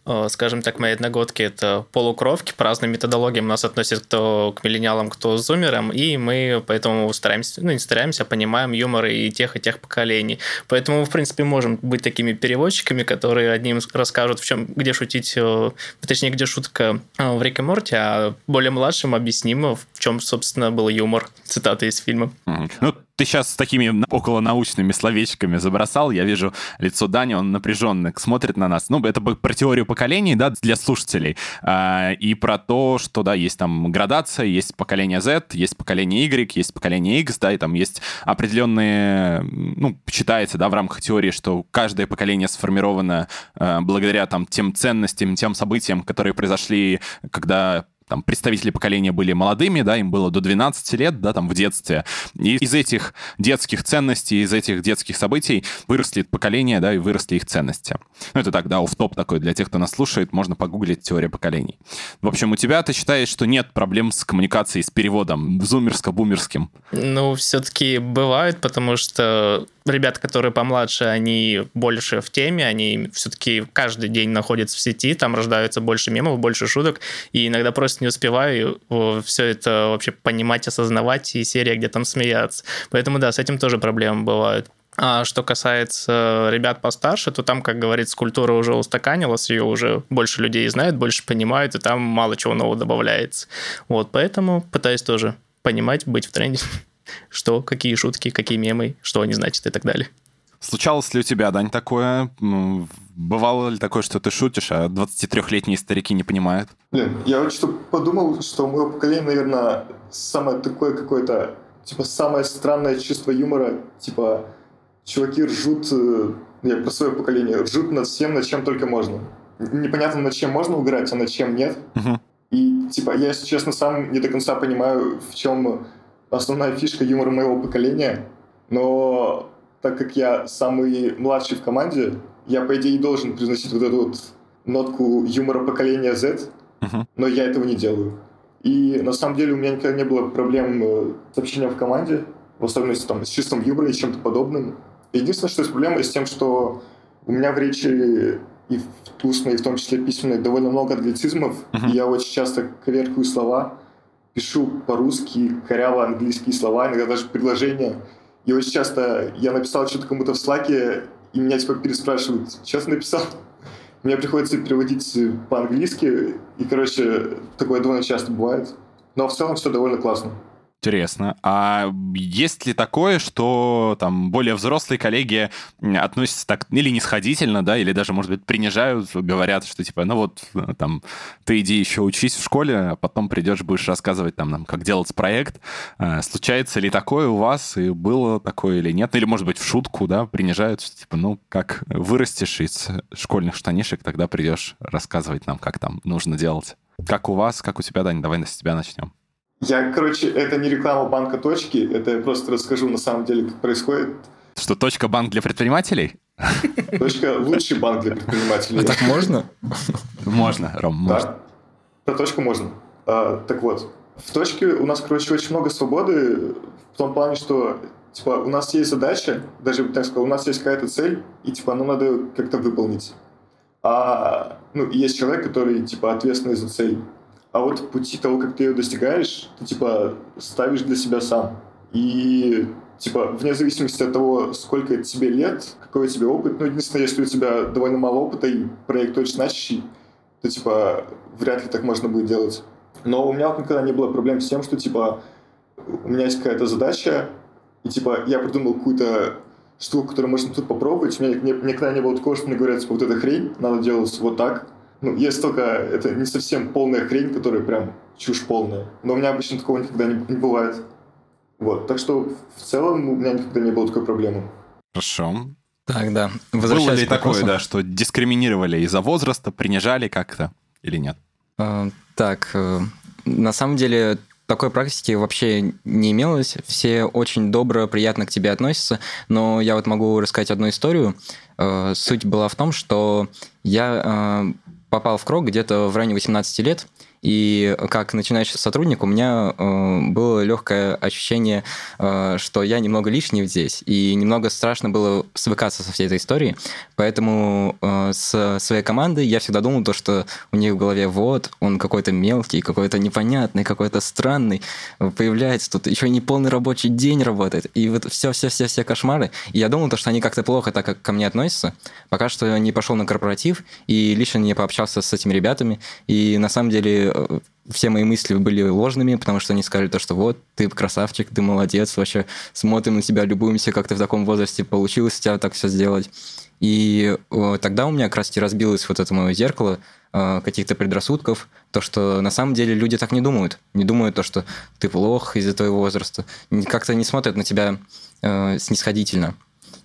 Э, 0.06 0.28
скажем 0.30 0.62
так, 0.62 0.80
мои 0.80 0.92
одногодки— 0.92 1.42
это 1.44 1.86
полукровки, 1.92 2.54
по 2.56 2.66
разным 2.66 2.92
методологиям 2.92 3.48
нас 3.48 3.64
относят 3.64 4.02
кто 4.02 4.54
к 4.56 4.64
миллениалам, 4.64 5.10
кто 5.10 5.38
к 5.38 5.40
зумерам, 5.40 5.92
и 5.92 6.18
мы 6.18 6.62
поэтому 6.66 7.12
стараемся, 7.14 7.62
ну 7.64 7.72
не 7.72 7.80
стараемся, 7.80 8.24
а 8.24 8.26
понимаем 8.26 8.74
юмор 8.74 9.06
и 9.06 9.32
тех, 9.32 9.56
и 9.56 9.60
тех 9.60 9.80
поколений. 9.80 10.40
Поэтому 10.68 11.00
мы, 11.00 11.06
в 11.06 11.10
принципе, 11.10 11.46
можем 11.46 11.80
быть 11.82 12.02
такими 12.02 12.34
переводчиками, 12.34 13.04
которые 13.04 13.52
одним 13.52 13.80
расскажут, 13.94 14.40
в 14.40 14.46
чем, 14.46 14.66
где 14.66 14.92
шутить, 14.92 15.34
э, 15.38 15.72
точнее, 16.02 16.32
где 16.32 16.46
шутка 16.46 17.00
э, 17.18 17.38
в 17.38 17.42
Рике 17.42 17.62
Морте, 17.62 17.96
а 17.96 18.36
более 18.46 18.72
младшим 18.72 19.16
объясним, 19.16 19.78
чем, 20.04 20.20
собственно, 20.20 20.70
был 20.70 20.90
юмор. 20.90 21.30
Цитата 21.46 21.86
из 21.86 21.98
фильма. 22.00 22.34
Ну, 22.46 22.94
ты 23.16 23.24
сейчас 23.24 23.54
с 23.54 23.56
такими 23.56 24.04
около 24.10 24.42
научными 24.42 24.92
словечками 24.92 25.56
забросал. 25.56 26.12
Я 26.12 26.26
вижу 26.26 26.54
лицо 26.80 27.08
Дани, 27.08 27.36
он 27.36 27.54
напряженно 27.54 28.12
смотрит 28.18 28.58
на 28.58 28.68
нас. 28.68 28.90
Ну, 28.90 29.00
это 29.06 29.22
про 29.22 29.54
теорию 29.54 29.86
поколений, 29.86 30.36
да, 30.36 30.50
для 30.50 30.76
слушателей. 30.76 31.38
А, 31.62 32.12
и 32.12 32.34
про 32.34 32.58
то, 32.58 32.98
что, 32.98 33.24
да, 33.24 33.34
есть 33.34 33.58
там 33.58 33.94
градация, 33.94 34.46
есть 34.46 34.76
поколение 34.76 35.22
Z, 35.22 35.44
есть 35.54 35.78
поколение 35.78 36.26
Y, 36.26 36.52
есть 36.54 36.74
поколение 36.74 37.22
X, 37.22 37.38
да, 37.40 37.54
и 37.54 37.58
там 37.58 37.74
есть 37.74 38.02
определенные, 38.26 39.42
ну, 39.44 39.98
считается, 40.12 40.58
да, 40.58 40.68
в 40.68 40.74
рамках 40.74 41.00
теории, 41.00 41.32
что 41.32 41.64
каждое 41.72 42.08
поколение 42.08 42.50
сформировано 42.50 43.30
а, 43.56 43.80
благодаря 43.80 44.26
там 44.26 44.48
тем 44.48 44.76
ценностям, 44.76 45.36
тем 45.36 45.56
событиям, 45.56 46.02
которые 46.02 46.34
произошли, 46.34 47.00
когда 47.32 47.86
там, 48.14 48.22
представители 48.22 48.70
поколения 48.70 49.12
были 49.12 49.34
молодыми, 49.34 49.82
да, 49.82 49.98
им 49.98 50.12
было 50.12 50.30
до 50.30 50.40
12 50.40 50.94
лет, 51.00 51.20
да, 51.20 51.34
там, 51.34 51.50
в 51.50 51.56
детстве. 51.56 52.06
И 52.36 52.58
из 52.58 52.76
этих 52.76 53.16
детских 53.40 53.84
ценностей, 53.84 54.44
из 54.44 54.54
этих 54.54 54.84
детских 54.84 55.18
событий 55.18 55.66
выросли 55.88 56.22
поколения, 56.22 56.80
да, 56.80 56.94
и 56.94 57.00
выросли 57.00 57.38
их 57.38 57.48
ценности. 57.48 57.96
Ну, 58.36 58.42
это 58.42 58.52
так, 58.52 58.68
да, 58.68 58.82
в 58.82 58.96
топ 58.96 59.16
такой 59.16 59.40
для 59.40 59.56
тех, 59.56 59.68
кто 59.70 59.80
нас 59.80 59.90
слушает, 59.90 60.32
можно 60.32 60.56
погуглить 60.56 61.02
теория 61.02 61.28
поколений. 61.28 61.80
В 62.22 62.28
общем, 62.28 62.52
у 62.52 62.56
тебя 62.56 62.84
ты 62.84 62.94
считаешь, 62.94 63.30
что 63.30 63.46
нет 63.46 63.74
проблем 63.74 64.12
с 64.12 64.24
коммуникацией, 64.24 64.84
с 64.84 64.92
переводом 64.92 65.60
зумерско-бумерским? 65.60 66.68
Ну, 66.92 67.34
все-таки 67.34 67.98
бывают, 67.98 68.62
потому 68.62 68.96
что 68.96 69.66
ребят, 69.86 70.20
которые 70.20 70.52
помладше, 70.52 71.06
они 71.06 71.68
больше 71.74 72.22
в 72.22 72.30
теме, 72.30 72.66
они 72.66 73.10
все-таки 73.14 73.66
каждый 73.74 74.10
день 74.10 74.30
находятся 74.30 74.78
в 74.78 74.80
сети, 74.80 75.14
там 75.14 75.36
рождаются 75.36 75.82
больше 75.82 76.12
мемов, 76.12 76.40
больше 76.40 76.68
шуток, 76.68 77.00
и 77.32 77.48
иногда 77.48 77.72
просто 77.72 78.04
не 78.04 78.08
успеваю 78.08 78.80
все 79.26 79.46
это 79.46 79.88
вообще 79.90 80.12
понимать, 80.12 80.68
осознавать, 80.68 81.36
и 81.36 81.44
серия 81.44 81.76
где 81.76 81.90
там 81.90 82.06
смеяться. 82.06 82.64
Поэтому 82.90 83.20
да, 83.20 83.32
с 83.32 83.40
этим 83.40 83.58
тоже 83.58 83.78
проблемы 83.78 84.24
бывают. 84.24 84.70
А 84.96 85.26
что 85.26 85.42
касается 85.42 86.50
ребят 86.52 86.80
постарше, 86.82 87.32
то 87.32 87.42
там, 87.42 87.64
как 87.64 87.80
говорится, 87.80 88.16
культура 88.16 88.54
уже 88.54 88.76
устаканилась, 88.76 89.50
ее 89.50 89.64
уже 89.64 90.04
больше 90.12 90.44
людей 90.44 90.68
знают, 90.68 90.96
больше 90.96 91.26
понимают, 91.26 91.74
и 91.74 91.80
там 91.80 92.00
мало 92.00 92.38
чего 92.38 92.54
нового 92.54 92.76
добавляется. 92.76 93.48
Вот, 93.88 94.12
поэтому 94.12 94.62
пытаюсь 94.72 95.02
тоже 95.02 95.36
понимать, 95.64 96.06
быть 96.06 96.28
в 96.28 96.32
тренде 96.32 96.60
что, 97.30 97.62
какие 97.62 97.96
шутки, 97.96 98.30
какие 98.30 98.58
мемы, 98.58 98.96
что 99.02 99.22
они 99.22 99.34
значат 99.34 99.66
и 99.66 99.70
так 99.70 99.84
далее. 99.84 100.10
Случалось 100.64 101.14
ли 101.14 101.20
у 101.20 101.24
тебя, 101.24 101.52
Дань, 101.52 101.70
такое? 101.70 102.32
Ну, 102.40 102.88
бывало 103.16 103.68
ли 103.68 103.78
такое, 103.78 104.02
что 104.02 104.22
ты 104.22 104.32
шутишь, 104.32 104.72
а 104.72 104.88
23-летние 104.88 105.78
старики 105.78 106.14
не 106.14 106.24
понимают? 106.24 106.70
Блин, 106.92 107.18
я 107.26 107.42
вот 107.42 107.52
что 107.52 107.68
подумал, 107.68 108.42
что 108.42 108.68
мое 108.68 108.90
поколение, 108.90 109.26
наверное, 109.26 109.86
самое 110.10 110.60
такое 110.60 110.96
какое-то, 110.96 111.56
типа, 111.84 112.06
самое 112.06 112.46
странное 112.46 112.98
чувство 112.98 113.32
юмора, 113.32 113.82
типа, 114.00 114.46
чуваки 115.04 115.44
ржут, 115.44 115.88
э, 115.92 116.34
я 116.64 116.78
про 116.78 116.92
свое 116.92 117.12
поколение, 117.12 117.62
ржут 117.62 117.92
над 117.92 118.08
всем, 118.08 118.34
над 118.34 118.46
чем 118.46 118.64
только 118.64 118.86
можно. 118.86 119.20
Непонятно, 119.60 120.22
над 120.22 120.34
чем 120.34 120.52
можно 120.52 120.78
угорать, 120.78 121.12
а 121.12 121.16
над 121.16 121.30
чем 121.30 121.58
нет. 121.58 121.78
Угу. 121.96 122.22
И, 122.52 122.88
типа, 122.90 123.18
я, 123.18 123.28
если 123.28 123.46
честно, 123.46 123.74
сам 123.74 124.14
не 124.14 124.22
до 124.22 124.30
конца 124.30 124.56
понимаю, 124.56 125.20
в 125.30 125.36
чем 125.36 125.88
основная 126.38 126.76
фишка 126.76 127.04
юмора 127.04 127.32
моего 127.32 127.62
поколения, 127.62 128.26
но 128.70 129.50
так 129.82 129.98
как 129.98 130.16
я 130.16 130.48
самый 130.48 131.16
младший 131.18 131.58
в 131.58 131.62
команде, 131.62 132.14
я, 132.48 132.62
по 132.62 132.76
идее, 132.76 133.00
должен 133.00 133.36
произносить 133.36 133.72
вот 133.74 133.84
эту 133.84 134.08
вот 134.08 134.18
нотку 134.66 135.24
юмора 135.26 135.66
поколения 135.66 136.16
Z, 136.16 136.50
uh-huh. 136.82 137.06
но 137.16 137.28
я 137.28 137.46
этого 137.46 137.64
не 137.64 137.76
делаю. 137.76 138.20
И 138.64 139.02
на 139.04 139.12
самом 139.12 139.36
деле 139.36 139.54
у 139.54 139.58
меня 139.58 139.72
никогда 139.72 139.96
не 139.98 140.06
было 140.06 140.30
проблем 140.30 140.82
э, 140.84 141.12
с 141.36 141.38
общением 141.38 141.70
в 141.70 141.78
команде, 141.78 142.24
в 142.60 142.66
особенности 142.66 143.06
там, 143.06 143.26
с 143.26 143.30
чувством 143.30 143.62
юмора 143.62 143.90
и 143.90 143.94
чем-то 143.94 144.20
подобным. 144.20 144.78
Единственное, 145.12 145.50
что 145.50 145.62
есть 145.62 145.72
проблема 145.72 146.02
с 146.02 146.10
тем, 146.10 146.26
что 146.26 146.82
у 147.26 147.32
меня 147.32 147.52
в 147.52 147.58
речи 147.58 148.40
и 148.70 148.78
в 148.78 149.26
устной, 149.26 149.54
и 149.54 149.58
в 149.58 149.62
том 149.62 149.76
числе 149.76 149.98
письменной, 149.98 150.40
довольно 150.40 150.70
много 150.70 150.96
англицизмов, 150.96 151.58
uh-huh. 151.74 151.92
и 151.92 151.96
я 151.96 152.08
очень 152.08 152.32
часто 152.32 152.70
коверкую 152.86 153.26
слова, 153.26 153.78
пишу 154.34 154.82
по-русски 154.88 155.56
коряво 155.68 156.06
английские 156.06 156.54
слова, 156.54 156.88
иногда 156.88 157.06
даже 157.06 157.28
предложения. 157.28 158.02
И 158.46 158.54
очень 158.54 158.72
часто 158.72 159.34
я 159.38 159.52
написал 159.52 159.88
что-то 159.88 160.08
кому-то 160.08 160.34
в 160.34 160.38
слаке, 160.38 161.04
и 161.34 161.40
меня 161.40 161.58
типа 161.58 161.76
переспрашивают, 161.76 162.50
ты 162.80 162.90
написал? 162.90 163.22
Мне 164.04 164.18
приходится 164.18 164.58
переводить 164.58 165.18
по-английски, 165.50 166.36
и, 166.58 166.66
короче, 166.66 167.38
такое 167.58 167.80
довольно 167.80 168.04
часто 168.04 168.32
бывает. 168.32 168.76
Но 169.16 169.28
в 169.28 169.34
целом 169.34 169.56
все 169.56 169.70
довольно 169.70 169.98
классно. 169.98 170.32
Интересно. 170.84 171.38
А 171.44 171.90
есть 172.14 172.66
ли 172.66 172.74
такое, 172.74 173.18
что 173.18 173.96
там 174.02 174.32
более 174.32 174.54
взрослые 174.54 175.00
коллеги 175.00 175.50
относятся 175.82 176.46
так 176.46 176.68
или 176.72 176.90
нисходительно, 176.90 177.64
да, 177.64 177.78
или 177.78 177.94
даже, 177.94 178.12
может 178.12 178.30
быть, 178.30 178.44
принижают, 178.44 179.10
говорят, 179.16 179.64
что 179.64 179.82
типа, 179.82 180.04
ну 180.04 180.18
вот, 180.18 180.44
там, 180.78 181.02
ты 181.46 181.62
иди 181.62 181.80
еще 181.80 182.02
учись 182.02 182.36
в 182.36 182.44
школе, 182.44 182.78
а 182.78 182.96
потом 182.98 183.30
придешь, 183.30 183.62
будешь 183.62 183.88
рассказывать 183.88 184.36
там 184.36 184.50
нам, 184.50 184.66
как 184.66 184.84
делать 184.84 185.16
проект. 185.16 185.62
А, 185.98 186.22
случается 186.22 186.82
ли 186.82 186.90
такое 186.90 187.30
у 187.30 187.38
вас, 187.38 187.78
и 187.78 187.90
было 187.90 188.42
такое 188.42 188.80
или 188.80 188.92
нет? 188.92 189.16
Или, 189.16 189.24
может 189.24 189.46
быть, 189.46 189.60
в 189.60 189.66
шутку, 189.66 190.06
да, 190.06 190.26
принижают, 190.26 190.82
что 190.82 190.98
типа, 190.98 191.16
ну, 191.16 191.40
как 191.48 191.86
вырастешь 191.88 192.60
из 192.60 192.90
школьных 193.14 193.56
штанишек, 193.56 194.04
тогда 194.04 194.28
придешь 194.28 194.76
рассказывать 194.82 195.48
нам, 195.48 195.60
как 195.60 195.80
там 195.80 196.02
нужно 196.04 196.38
делать. 196.38 196.76
Как 197.08 197.30
у 197.30 197.36
вас, 197.36 197.62
как 197.62 197.80
у 197.80 197.82
тебя, 197.82 198.04
Дань, 198.04 198.22
давай 198.22 198.46
с 198.46 198.58
тебя 198.58 198.76
начнем. 198.76 199.14
Я, 199.68 199.92
короче, 199.92 200.30
это 200.30 200.58
не 200.58 200.70
реклама 200.70 201.10
банка 201.10 201.38
точки, 201.38 201.90
это 201.92 202.12
я 202.12 202.22
просто 202.22 202.52
расскажу 202.52 202.90
на 202.90 202.98
самом 202.98 203.26
деле, 203.26 203.46
как 203.46 203.62
происходит. 203.62 204.10
Что, 204.56 204.76
точка 204.76 205.08
банк 205.08 205.32
для 205.32 205.42
предпринимателей? 205.42 206.16
Точка 207.00 207.38
лучший 207.40 207.78
банк 207.78 208.02
для 208.02 208.16
предпринимателей. 208.16 208.80
А 208.80 208.84
так 208.84 209.02
можно? 209.02 209.46
Можно, 210.26 210.72
Ром, 210.76 210.96
можно. 210.96 211.20
Да, 211.20 211.40
про 212.06 212.16
точку 212.16 212.42
можно. 212.42 212.72
А, 213.06 213.44
так 213.48 213.62
вот, 213.64 213.94
в 214.18 214.32
точке 214.32 214.68
у 214.68 214.86
нас, 214.86 215.02
короче, 215.02 215.34
очень 215.34 215.52
много 215.52 215.70
свободы 215.70 216.56
в 216.94 216.98
том 216.98 217.14
плане, 217.14 217.36
что 217.36 217.80
типа 218.12 218.30
у 218.30 218.50
нас 218.50 218.74
есть 218.74 218.90
задача, 218.90 219.42
даже 219.60 219.86
так 219.86 220.06
сказать, 220.06 220.24
у 220.24 220.28
нас 220.28 220.46
есть 220.46 220.60
какая-то 220.60 220.88
цель, 220.88 221.24
и 221.44 221.52
типа 221.52 221.74
ну 221.74 221.84
надо 221.84 222.20
как-то 222.36 222.58
выполнить. 222.58 223.14
А 223.82 224.60
ну, 224.74 224.90
есть 224.92 225.18
человек, 225.18 225.44
который 225.44 225.86
типа 225.86 226.14
ответственный 226.14 226.56
за 226.56 226.70
цель. 226.70 227.00
А 227.54 227.60
вот 227.60 227.92
пути 227.92 228.18
того, 228.18 228.40
как 228.40 228.56
ты 228.56 228.66
ее 228.66 228.74
достигаешь, 228.74 229.50
ты, 229.60 229.66
типа, 229.66 230.16
ставишь 230.38 230.82
для 230.82 230.96
себя 230.96 231.22
сам. 231.22 231.60
И, 231.94 232.68
типа, 232.98 233.28
вне 233.28 233.54
зависимости 233.54 234.04
от 234.04 234.12
того, 234.12 234.54
сколько 234.54 235.02
тебе 235.04 235.30
лет, 235.30 235.76
какой 235.80 236.08
у 236.08 236.10
тебя 236.10 236.28
опыт, 236.28 236.60
ну, 236.60 236.66
единственное, 236.66 237.04
если 237.04 237.22
у 237.22 237.26
тебя 237.26 237.66
довольно 237.66 238.00
мало 238.00 238.16
опыта 238.16 238.48
и 238.48 238.66
проект 238.88 239.18
очень 239.18 239.36
значащий, 239.36 239.84
то, 240.42 240.50
типа, 240.50 241.06
вряд 241.40 241.64
ли 241.64 241.70
так 241.70 241.84
можно 241.84 242.10
будет 242.10 242.26
делать. 242.26 242.64
Но 243.06 243.30
у 243.30 243.34
меня 243.34 243.50
вот 243.50 243.60
никогда 243.60 243.84
не 243.84 243.92
было 243.92 244.12
проблем 244.12 244.42
с 244.42 244.50
тем, 244.50 244.64
что, 244.64 244.76
типа, 244.76 245.22
у 246.04 246.10
меня 246.10 246.26
есть 246.26 246.42
какая-то 246.42 246.66
задача, 246.66 247.30
и 247.84 247.90
типа 247.90 248.24
я 248.28 248.40
придумал 248.40 248.74
какую-то 248.74 249.36
штуку, 249.80 250.10
которую 250.10 250.32
можно 250.32 250.54
тут 250.54 250.68
попробовать. 250.68 251.20
У 251.20 251.24
меня 251.24 251.36
никогда 251.36 251.94
не 251.94 252.02
было 252.02 252.16
такого, 252.16 252.36
что 252.36 252.48
мне 252.48 252.56
говорят, 252.56 252.80
типа, 252.80 252.94
вот 252.94 253.04
эта 253.04 253.16
хрень, 253.16 253.54
надо 253.60 253.84
делать 253.84 254.18
вот 254.22 254.38
так. 254.38 254.68
Ну, 255.04 255.18
есть 255.18 255.42
только, 255.42 255.62
это 255.62 256.12
не 256.16 256.26
совсем 256.26 256.70
полная 256.70 257.06
хрень, 257.06 257.34
которая 257.34 257.62
прям 257.62 257.94
чушь 258.18 258.42
полная. 258.44 258.88
Но 259.04 259.14
у 259.14 259.16
меня 259.18 259.32
обычно 259.32 259.60
такого 259.60 259.80
никогда 259.80 260.06
не, 260.06 260.16
не 260.30 260.38
бывает. 260.38 260.82
Вот, 261.60 261.88
так 261.88 262.00
что 262.00 262.34
в 262.56 262.62
целом 262.62 263.10
у 263.10 263.16
меня 263.16 263.34
никогда 263.34 263.60
не 263.60 263.72
было 263.72 263.86
такой 263.86 264.06
проблемы. 264.06 264.50
Хорошо. 264.94 265.48
Так, 265.86 266.14
да. 266.14 266.32
Было 266.54 266.92
ли 266.92 267.06
такое, 267.06 267.44
да, 267.44 267.60
что 267.60 267.82
дискриминировали 267.82 268.80
из-за 268.80 269.02
возраста, 269.02 269.52
принижали 269.52 270.08
как-то 270.08 270.54
или 270.82 270.96
нет? 270.96 271.18
А, 271.58 271.90
так, 272.16 272.52
э, 272.54 272.80
на 273.26 273.52
самом 273.52 273.76
деле 273.76 274.18
такой 274.46 274.70
практики 274.70 275.12
вообще 275.12 275.74
не 275.84 276.12
имелось. 276.14 276.56
Все 276.66 277.04
очень 277.04 277.52
добро, 277.52 277.88
приятно 277.88 278.26
к 278.26 278.30
тебе 278.30 278.52
относятся. 278.52 279.00
Но 279.28 279.60
я 279.60 279.76
вот 279.76 279.86
могу 279.86 280.22
рассказать 280.22 280.52
одну 280.52 280.70
историю. 280.70 281.16
Э, 281.58 281.92
суть 281.94 282.24
была 282.24 282.48
в 282.48 282.56
том, 282.56 282.72
что 282.72 283.28
я 283.64 284.02
э, 284.06 284.73
попал 284.94 285.18
в 285.18 285.26
Крок 285.26 285.46
где-то 285.46 285.88
в 285.88 285.98
районе 285.98 286.14
18 286.14 286.60
лет, 286.60 286.86
и 287.24 287.76
как 287.90 288.14
начинающий 288.14 288.60
сотрудник 288.60 289.02
у 289.02 289.08
меня 289.08 289.56
э, 289.58 290.00
было 290.10 290.42
легкое 290.42 290.96
ощущение, 290.96 291.64
э, 291.98 292.36
что 292.38 292.64
я 292.64 292.80
немного 292.80 293.10
лишний 293.10 293.46
здесь, 293.46 293.82
и 293.86 294.14
немного 294.14 294.50
страшно 294.50 294.90
было 294.90 295.26
свыкаться 295.34 295.84
со 295.84 295.92
всей 295.92 296.08
этой 296.08 296.18
историей. 296.18 296.56
Поэтому 296.98 297.78
э, 297.82 298.12
с 298.14 298.58
своей 298.60 298.84
командой 298.84 299.26
я 299.26 299.40
всегда 299.40 299.62
думал, 299.62 299.84
то, 299.86 299.94
что 299.94 300.26
у 300.52 300.58
них 300.58 300.74
в 300.74 300.78
голове 300.78 301.08
вот, 301.08 301.50
он 301.62 301.80
какой-то 301.80 302.12
мелкий, 302.12 302.62
какой-то 302.62 303.00
непонятный, 303.00 303.64
какой-то 303.64 304.02
странный, 304.02 304.62
появляется 305.00 305.72
тут, 305.72 305.88
еще 305.88 306.10
не 306.10 306.20
полный 306.20 306.50
рабочий 306.50 306.90
день 306.90 307.24
работает, 307.24 307.68
и 307.74 307.88
вот 307.88 308.12
все-все-все-все 308.12 308.84
кошмары. 308.84 309.32
И 309.54 309.60
я 309.60 309.70
думал, 309.70 309.90
то, 309.90 309.96
что 309.96 310.10
они 310.10 310.20
как-то 310.20 310.44
плохо 310.44 310.74
так 310.74 311.02
ко 311.02 311.12
мне 311.14 311.26
относятся, 311.26 311.74
пока 312.10 312.28
что 312.28 312.58
не 312.60 312.74
пошел 312.74 312.98
на 312.98 313.06
корпоратив 313.06 313.64
и 313.88 314.14
лично 314.14 314.40
не 314.40 314.54
пообщался 314.54 315.02
с 315.02 315.14
этими 315.14 315.34
ребятами, 315.34 315.80
и 316.08 316.38
на 316.38 316.50
самом 316.50 316.70
деле 316.70 317.13
все 317.70 317.90
мои 317.90 318.04
мысли 318.04 318.34
были 318.36 318.62
ложными, 318.64 319.16
потому 319.16 319.40
что 319.40 319.54
они 319.54 319.64
сказали 319.64 319.88
то, 319.88 320.00
что 320.00 320.16
вот, 320.16 320.38
ты 320.56 320.68
красавчик, 320.68 321.30
ты 321.30 321.42
молодец, 321.42 321.96
вообще 321.96 322.26
смотрим 322.52 322.96
на 322.96 323.02
тебя, 323.02 323.26
любуемся, 323.26 323.72
как 323.72 323.88
ты 323.88 323.96
в 323.96 324.00
таком 324.00 324.26
возрасте 324.26 324.64
получилось 324.64 325.20
тебя 325.20 325.38
так 325.38 325.54
все 325.54 325.68
сделать. 325.68 326.10
И 326.60 327.18
тогда 327.62 327.86
у 327.86 327.92
меня 327.92 328.06
как 328.06 328.18
раз 328.18 328.36
разбилось 328.38 328.88
вот 328.88 329.00
это 329.00 329.14
мое 329.14 329.34
зеркало 329.34 329.80
э, 330.14 330.42
каких-то 330.44 330.76
предрассудков, 330.76 331.50
то, 331.72 331.82
что 331.82 332.22
на 332.22 332.32
самом 332.32 332.54
деле 332.54 332.74
люди 332.74 332.98
так 332.98 333.12
не 333.12 333.20
думают. 333.20 333.60
Не 333.74 333.84
думают 333.84 334.16
то, 334.16 334.24
что 334.24 334.46
ты 334.80 334.88
плох 334.88 335.36
из-за 335.36 335.54
твоего 335.54 335.80
возраста. 335.80 336.26
Как-то 336.68 336.96
не 336.96 337.04
смотрят 337.04 337.36
на 337.36 337.44
тебя 337.44 337.80
э, 338.22 338.60
снисходительно. 338.60 339.36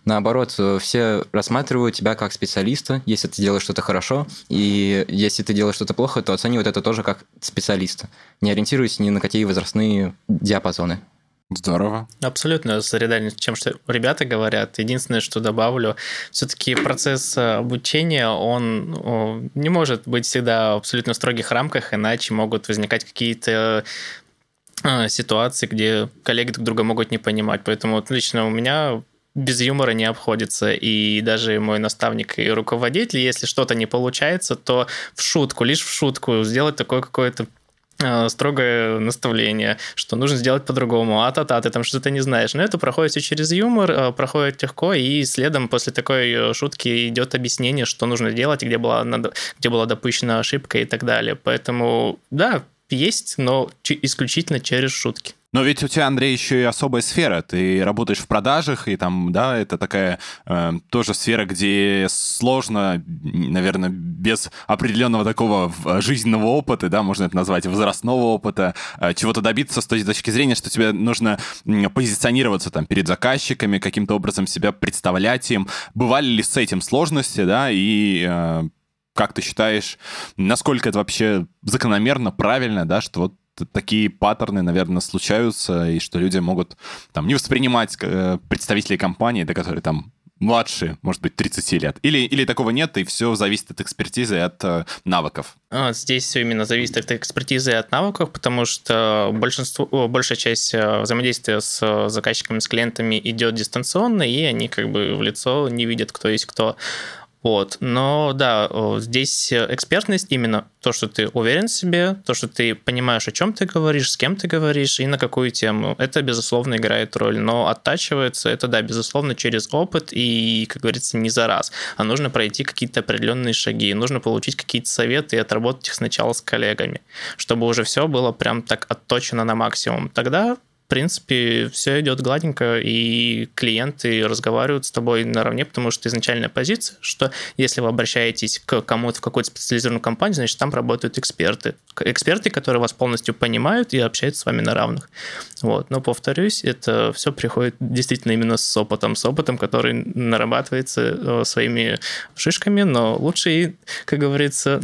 Наоборот, 0.08 0.54
э, 0.58 0.78
все 0.80 1.22
рассматривают 1.32 1.94
тебя 1.94 2.14
как 2.14 2.32
специалиста, 2.32 3.02
если 3.04 3.28
ты 3.28 3.42
делаешь 3.42 3.62
что-то 3.62 3.82
хорошо, 3.82 4.26
и 4.48 5.04
если 5.06 5.42
ты 5.42 5.52
делаешь 5.52 5.74
что-то 5.74 5.92
плохо, 5.92 6.22
то 6.22 6.32
оценивают 6.32 6.66
это 6.66 6.80
тоже 6.80 7.02
как 7.02 7.18
специалиста, 7.42 8.08
не 8.40 8.50
ориентируясь 8.50 8.98
ни 9.00 9.10
на 9.10 9.20
какие 9.20 9.44
возрастные 9.44 10.14
диапазоны. 10.26 11.00
Здорово. 11.50 12.08
Абсолютно 12.22 12.80
солидарен 12.80 13.30
с 13.30 13.34
тем, 13.34 13.54
что 13.54 13.74
ребята 13.86 14.24
говорят. 14.24 14.78
Единственное, 14.78 15.20
что 15.20 15.40
добавлю, 15.40 15.94
все-таки 16.30 16.74
процесс 16.74 17.36
э, 17.36 17.56
обучения, 17.56 18.28
он 18.28 19.50
не 19.54 19.68
может 19.68 20.08
быть 20.08 20.24
всегда 20.24 20.72
в 20.72 20.78
абсолютно 20.78 21.12
строгих 21.12 21.50
рамках, 21.52 21.92
иначе 21.92 22.32
могут 22.32 22.68
возникать 22.68 23.04
какие-то 23.04 23.84
э, 24.84 25.08
ситуации, 25.10 25.66
где 25.66 26.08
коллеги 26.22 26.52
друг 26.52 26.64
друга 26.64 26.82
могут 26.82 27.10
не 27.10 27.18
понимать. 27.18 27.60
Поэтому 27.64 27.96
вот 27.96 28.10
лично 28.10 28.46
у 28.46 28.50
меня 28.50 29.02
без 29.34 29.60
юмора 29.60 29.92
не 29.92 30.04
обходится. 30.04 30.72
И 30.72 31.20
даже 31.20 31.60
мой 31.60 31.78
наставник 31.78 32.38
и 32.38 32.50
руководитель, 32.50 33.20
если 33.20 33.46
что-то 33.46 33.74
не 33.74 33.86
получается, 33.86 34.56
то 34.56 34.86
в 35.14 35.22
шутку, 35.22 35.64
лишь 35.64 35.82
в 35.82 35.92
шутку 35.92 36.42
сделать 36.44 36.76
такое 36.76 37.00
какое-то 37.00 37.46
э, 38.02 38.28
строгое 38.28 38.98
наставление, 38.98 39.78
что 39.94 40.16
нужно 40.16 40.36
сделать 40.36 40.64
по-другому, 40.64 41.22
а-та-та, 41.22 41.60
ты 41.60 41.70
там 41.70 41.84
что-то 41.84 42.10
не 42.10 42.20
знаешь. 42.20 42.54
Но 42.54 42.62
это 42.62 42.78
проходит 42.78 43.12
все 43.12 43.20
через 43.20 43.52
юмор, 43.52 43.90
э, 43.90 44.12
проходит 44.12 44.62
легко, 44.62 44.94
и 44.94 45.24
следом 45.24 45.68
после 45.68 45.92
такой 45.92 46.32
э, 46.32 46.54
шутки 46.54 47.08
идет 47.08 47.34
объяснение, 47.34 47.84
что 47.84 48.06
нужно 48.06 48.32
делать, 48.32 48.62
где 48.62 48.78
была, 48.78 49.04
где 49.58 49.68
была 49.68 49.86
допущена 49.86 50.40
ошибка 50.40 50.78
и 50.78 50.84
так 50.84 51.04
далее. 51.04 51.36
Поэтому, 51.36 52.18
да, 52.30 52.64
есть, 52.90 53.34
но 53.38 53.70
исключительно 53.84 54.60
через 54.60 54.92
шутки. 54.92 55.34
Но 55.52 55.62
ведь 55.62 55.82
у 55.82 55.88
тебя, 55.88 56.06
Андрей, 56.06 56.32
еще 56.32 56.60
и 56.60 56.64
особая 56.64 57.00
сфера. 57.00 57.40
Ты 57.40 57.82
работаешь 57.82 58.18
в 58.18 58.26
продажах, 58.26 58.86
и 58.86 58.96
там, 58.96 59.32
да, 59.32 59.56
это 59.56 59.78
такая 59.78 60.18
э, 60.44 60.72
тоже 60.90 61.14
сфера, 61.14 61.46
где 61.46 62.06
сложно, 62.10 63.02
наверное, 63.06 63.88
без 63.88 64.50
определенного 64.66 65.24
такого 65.24 65.72
жизненного 66.02 66.44
опыта, 66.46 66.90
да, 66.90 67.02
можно 67.02 67.24
это 67.24 67.34
назвать, 67.34 67.64
возрастного 67.64 68.24
опыта, 68.24 68.74
э, 69.00 69.14
чего-то 69.14 69.40
добиться 69.40 69.80
с 69.80 69.86
той 69.86 70.02
точки 70.04 70.28
зрения, 70.30 70.54
что 70.54 70.68
тебе 70.68 70.92
нужно 70.92 71.38
позиционироваться 71.94 72.70
там 72.70 72.84
перед 72.84 73.06
заказчиками, 73.06 73.78
каким-то 73.78 74.16
образом 74.16 74.46
себя 74.46 74.72
представлять 74.72 75.50
им. 75.50 75.66
Бывали 75.94 76.26
ли 76.26 76.42
с 76.42 76.58
этим 76.58 76.82
сложности, 76.82 77.44
да, 77.44 77.70
и 77.70 78.26
э, 78.28 78.68
как 79.18 79.32
ты 79.32 79.42
считаешь, 79.42 79.98
насколько 80.36 80.88
это 80.88 80.98
вообще 80.98 81.48
закономерно, 81.62 82.30
правильно, 82.30 82.86
да, 82.86 83.00
что 83.00 83.18
вот 83.18 83.34
такие 83.72 84.08
паттерны, 84.10 84.62
наверное, 84.62 85.00
случаются, 85.00 85.90
и 85.90 85.98
что 85.98 86.20
люди 86.20 86.38
могут 86.38 86.76
там 87.10 87.26
не 87.26 87.34
воспринимать 87.34 87.96
э, 88.00 88.38
представителей 88.48 88.96
компании, 88.96 89.42
до 89.42 89.54
которой 89.54 89.80
там 89.80 90.12
младше, 90.38 90.98
может 91.02 91.20
быть, 91.20 91.34
30 91.34 91.82
лет? 91.82 91.96
Или, 92.02 92.18
или 92.18 92.44
такого 92.44 92.70
нет, 92.70 92.96
и 92.96 93.02
все 93.02 93.34
зависит 93.34 93.72
от 93.72 93.80
экспертизы 93.80 94.36
и 94.36 94.38
от 94.38 94.62
э, 94.62 94.84
навыков? 95.04 95.56
А, 95.70 95.92
здесь 95.92 96.22
все 96.22 96.42
именно 96.42 96.64
зависит 96.64 96.96
от 96.98 97.10
экспертизы 97.10 97.72
и 97.72 97.74
от 97.74 97.90
навыков, 97.90 98.30
потому 98.30 98.66
что 98.66 99.32
большинство, 99.34 100.06
большая 100.06 100.38
часть 100.38 100.74
э, 100.74 101.00
взаимодействия 101.00 101.60
с 101.60 102.08
заказчиками, 102.08 102.60
с 102.60 102.68
клиентами 102.68 103.20
идет 103.24 103.56
дистанционно, 103.56 104.22
и 104.22 104.44
они 104.44 104.68
как 104.68 104.92
бы 104.92 105.16
в 105.16 105.22
лицо 105.22 105.68
не 105.68 105.86
видят, 105.86 106.12
кто 106.12 106.28
есть 106.28 106.46
кто. 106.46 106.76
Вот. 107.42 107.76
Но 107.80 108.32
да, 108.34 108.68
здесь 108.98 109.52
экспертность 109.52 110.26
именно 110.30 110.68
то, 110.80 110.92
что 110.92 111.06
ты 111.06 111.28
уверен 111.28 111.68
в 111.68 111.70
себе, 111.70 112.16
то, 112.26 112.34
что 112.34 112.48
ты 112.48 112.74
понимаешь, 112.74 113.28
о 113.28 113.32
чем 113.32 113.52
ты 113.52 113.64
говоришь, 113.64 114.10
с 114.10 114.16
кем 114.16 114.34
ты 114.34 114.48
говоришь 114.48 114.98
и 114.98 115.06
на 115.06 115.18
какую 115.18 115.50
тему. 115.50 115.94
Это, 115.98 116.20
безусловно, 116.22 116.76
играет 116.76 117.16
роль. 117.16 117.38
Но 117.38 117.68
оттачивается 117.68 118.48
это, 118.48 118.66
да, 118.66 118.82
безусловно, 118.82 119.36
через 119.36 119.72
опыт 119.72 120.08
и, 120.10 120.66
как 120.68 120.82
говорится, 120.82 121.16
не 121.16 121.30
за 121.30 121.46
раз. 121.46 121.70
А 121.96 122.04
нужно 122.04 122.28
пройти 122.28 122.64
какие-то 122.64 123.00
определенные 123.00 123.54
шаги. 123.54 123.94
Нужно 123.94 124.18
получить 124.18 124.56
какие-то 124.56 124.88
советы 124.88 125.36
и 125.36 125.38
отработать 125.38 125.88
их 125.88 125.94
сначала 125.94 126.32
с 126.32 126.40
коллегами, 126.40 127.02
чтобы 127.36 127.66
уже 127.66 127.84
все 127.84 128.08
было 128.08 128.32
прям 128.32 128.62
так 128.62 128.86
отточено 128.88 129.44
на 129.44 129.54
максимум. 129.54 130.08
Тогда 130.08 130.56
в 130.88 130.90
принципе, 130.90 131.68
все 131.68 132.00
идет 132.00 132.22
гладенько, 132.22 132.78
и 132.78 133.50
клиенты 133.54 134.26
разговаривают 134.26 134.86
с 134.86 134.90
тобой 134.90 135.24
наравне, 135.24 135.66
потому 135.66 135.90
что 135.90 136.08
изначальная 136.08 136.48
позиция, 136.48 136.96
что 137.02 137.30
если 137.58 137.82
вы 137.82 137.88
обращаетесь 137.88 138.58
к 138.64 138.80
кому-то 138.80 139.18
в 139.18 139.20
какую-то 139.20 139.50
специализированную 139.50 140.00
компанию, 140.00 140.36
значит, 140.36 140.58
там 140.58 140.72
работают 140.72 141.18
эксперты. 141.18 141.74
Эксперты, 142.00 142.48
которые 142.48 142.80
вас 142.80 142.94
полностью 142.94 143.34
понимают 143.34 143.92
и 143.92 143.98
общаются 143.98 144.40
с 144.40 144.46
вами 144.46 144.62
на 144.62 144.72
равных. 144.72 145.10
Вот. 145.60 145.90
Но, 145.90 146.00
повторюсь, 146.00 146.64
это 146.64 147.12
все 147.12 147.32
приходит 147.32 147.74
действительно 147.80 148.32
именно 148.32 148.56
с 148.56 148.74
опытом, 148.74 149.14
с 149.14 149.26
опытом, 149.26 149.58
который 149.58 149.92
нарабатывается 149.92 151.02
э, 151.02 151.44
своими 151.44 151.98
шишками, 152.34 152.80
но 152.80 153.14
лучше, 153.14 153.74
как 154.06 154.20
говорится, 154.20 154.80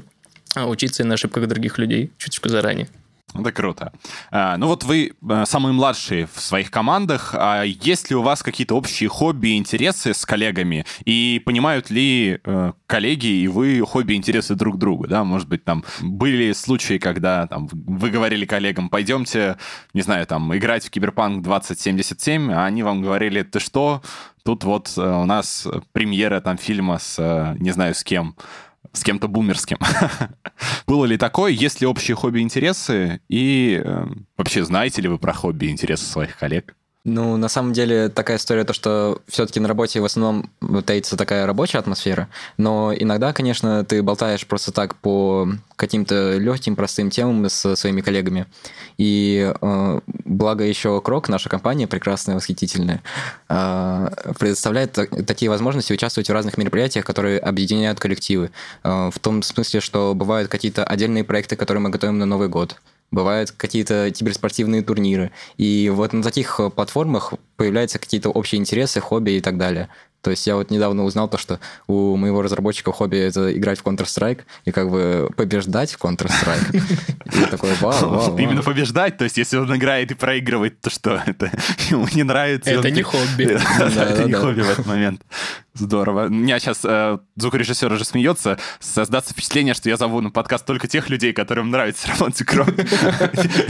учиться 0.54 1.02
и 1.02 1.06
на 1.06 1.14
ошибках 1.14 1.48
других 1.48 1.78
людей 1.78 2.10
чуточку 2.18 2.50
заранее. 2.50 2.88
Это 3.34 3.50
круто. 3.50 3.92
А, 4.30 4.56
ну 4.56 4.68
вот 4.68 4.84
вы 4.84 5.12
э, 5.28 5.44
самые 5.46 5.72
младшие 5.72 6.28
в 6.32 6.40
своих 6.40 6.70
командах. 6.70 7.34
А 7.36 7.64
есть 7.64 8.10
ли 8.10 8.16
у 8.16 8.22
вас 8.22 8.42
какие-то 8.42 8.76
общие 8.76 9.08
хобби 9.08 9.48
и 9.48 9.56
интересы 9.56 10.14
с 10.14 10.24
коллегами? 10.24 10.86
И 11.04 11.42
понимают 11.44 11.90
ли 11.90 12.38
э, 12.44 12.72
коллеги 12.86 13.26
и 13.26 13.48
вы 13.48 13.80
хобби 13.80 14.12
и 14.12 14.16
интересы 14.16 14.54
друг 14.54 14.78
друга? 14.78 15.08
Да? 15.08 15.24
Может 15.24 15.48
быть, 15.48 15.64
там 15.64 15.84
были 16.00 16.52
случаи, 16.52 16.98
когда 16.98 17.48
там, 17.48 17.68
вы 17.72 18.10
говорили 18.10 18.44
коллегам, 18.44 18.88
пойдемте, 18.88 19.56
не 19.94 20.02
знаю, 20.02 20.26
там, 20.26 20.56
играть 20.56 20.86
в 20.86 20.90
Киберпанк 20.90 21.42
2077, 21.42 22.52
а 22.52 22.64
они 22.64 22.84
вам 22.84 23.02
говорили, 23.02 23.42
ты 23.42 23.58
что, 23.58 24.00
тут 24.44 24.62
вот 24.62 24.92
э, 24.96 25.00
у 25.00 25.24
нас 25.24 25.66
премьера 25.92 26.40
там 26.40 26.56
фильма 26.56 26.98
с, 26.98 27.56
не 27.58 27.72
знаю, 27.72 27.94
с 27.94 28.04
кем, 28.04 28.36
с 28.94 29.02
кем-то 29.02 29.28
бумерским. 29.28 29.78
Было 30.86 31.04
ли 31.04 31.18
такое? 31.18 31.52
Есть 31.52 31.80
ли 31.80 31.86
общие 31.86 32.14
хобби 32.14 32.40
и 33.28 33.82
э, 33.84 34.06
вообще 34.38 34.64
знаете 34.64 35.02
ли 35.02 35.08
вы 35.08 35.18
про 35.18 35.32
хобби 35.32 35.66
и 35.66 35.70
интересы 35.70 36.06
своих 36.06 36.38
коллег? 36.38 36.74
Ну, 37.06 37.36
на 37.36 37.48
самом 37.48 37.74
деле, 37.74 38.08
такая 38.08 38.38
история, 38.38 38.64
то, 38.64 38.72
что 38.72 39.20
все-таки 39.28 39.60
на 39.60 39.68
работе 39.68 40.00
в 40.00 40.06
основном 40.06 40.48
таится 40.86 41.18
такая 41.18 41.44
рабочая 41.44 41.78
атмосфера, 41.78 42.28
но 42.56 42.94
иногда, 42.98 43.34
конечно, 43.34 43.84
ты 43.84 44.02
болтаешь 44.02 44.46
просто 44.46 44.72
так 44.72 44.94
по 44.96 45.46
каким-то 45.76 46.38
легким, 46.38 46.76
простым 46.76 47.10
темам 47.10 47.46
с 47.50 47.76
своими 47.76 48.00
коллегами. 48.00 48.46
И 48.96 49.52
э, 49.60 50.00
благо 50.24 50.64
еще 50.64 50.98
Крок, 51.02 51.28
наша 51.28 51.50
компания 51.50 51.86
прекрасная, 51.86 52.36
восхитительная, 52.36 53.02
э, 53.50 54.08
предоставляет 54.38 54.92
такие 55.26 55.50
возможности 55.50 55.92
участвовать 55.92 56.30
в 56.30 56.32
разных 56.32 56.56
мероприятиях, 56.56 57.04
которые 57.04 57.38
объединяют 57.38 58.00
коллективы. 58.00 58.50
Э, 58.82 59.10
в 59.12 59.18
том 59.18 59.42
смысле, 59.42 59.80
что 59.80 60.14
бывают 60.14 60.50
какие-то 60.50 60.84
отдельные 60.84 61.24
проекты, 61.24 61.56
которые 61.56 61.82
мы 61.82 61.90
готовим 61.90 62.18
на 62.18 62.24
Новый 62.24 62.48
год 62.48 62.78
бывают 63.14 63.50
какие-то 63.52 64.10
киберспортивные 64.10 64.82
турниры. 64.82 65.30
И 65.56 65.90
вот 65.92 66.12
на 66.12 66.22
таких 66.22 66.60
платформах 66.74 67.34
появляются 67.56 67.98
какие-то 67.98 68.30
общие 68.30 68.60
интересы, 68.60 69.00
хобби 69.00 69.32
и 69.32 69.40
так 69.40 69.56
далее. 69.56 69.88
То 70.24 70.30
есть 70.30 70.46
я 70.46 70.56
вот 70.56 70.70
недавно 70.70 71.04
узнал 71.04 71.28
то, 71.28 71.36
что 71.36 71.60
у 71.86 72.16
моего 72.16 72.40
разработчика 72.40 72.92
хобби 72.92 73.18
это 73.18 73.54
играть 73.54 73.78
в 73.78 73.84
Counter-Strike 73.84 74.40
и 74.64 74.70
как 74.72 74.90
бы 74.90 75.28
побеждать 75.36 75.92
в 75.92 76.02
Counter-Strike. 76.02 76.82
И 77.26 77.50
такой, 77.50 77.74
вау, 77.74 78.08
вау, 78.08 78.38
Именно 78.38 78.62
побеждать, 78.62 79.18
то 79.18 79.24
есть 79.24 79.36
если 79.36 79.58
он 79.58 79.76
играет 79.76 80.10
и 80.12 80.14
проигрывает, 80.14 80.80
то 80.80 80.88
что? 80.88 81.22
Это 81.26 81.52
ему 81.90 82.08
не 82.14 82.22
нравится. 82.22 82.70
Это 82.70 82.90
не 82.90 83.02
хобби. 83.02 83.44
Это 83.78 84.24
не 84.24 84.32
хобби 84.32 84.62
в 84.62 84.70
этот 84.70 84.86
момент. 84.86 85.20
Здорово. 85.74 86.26
У 86.26 86.30
меня 86.30 86.60
сейчас 86.60 86.84
э, 86.84 87.18
звукорежиссер 87.34 87.92
уже 87.92 88.04
смеется. 88.04 88.58
Создаться 88.78 89.32
впечатление, 89.32 89.74
что 89.74 89.88
я 89.88 89.96
зову 89.96 90.20
на 90.20 90.30
подкаст 90.30 90.64
только 90.64 90.86
тех 90.86 91.10
людей, 91.10 91.32
которым 91.32 91.70
нравится 91.70 92.08
Роман 92.12 92.32
Цикров. 92.32 92.68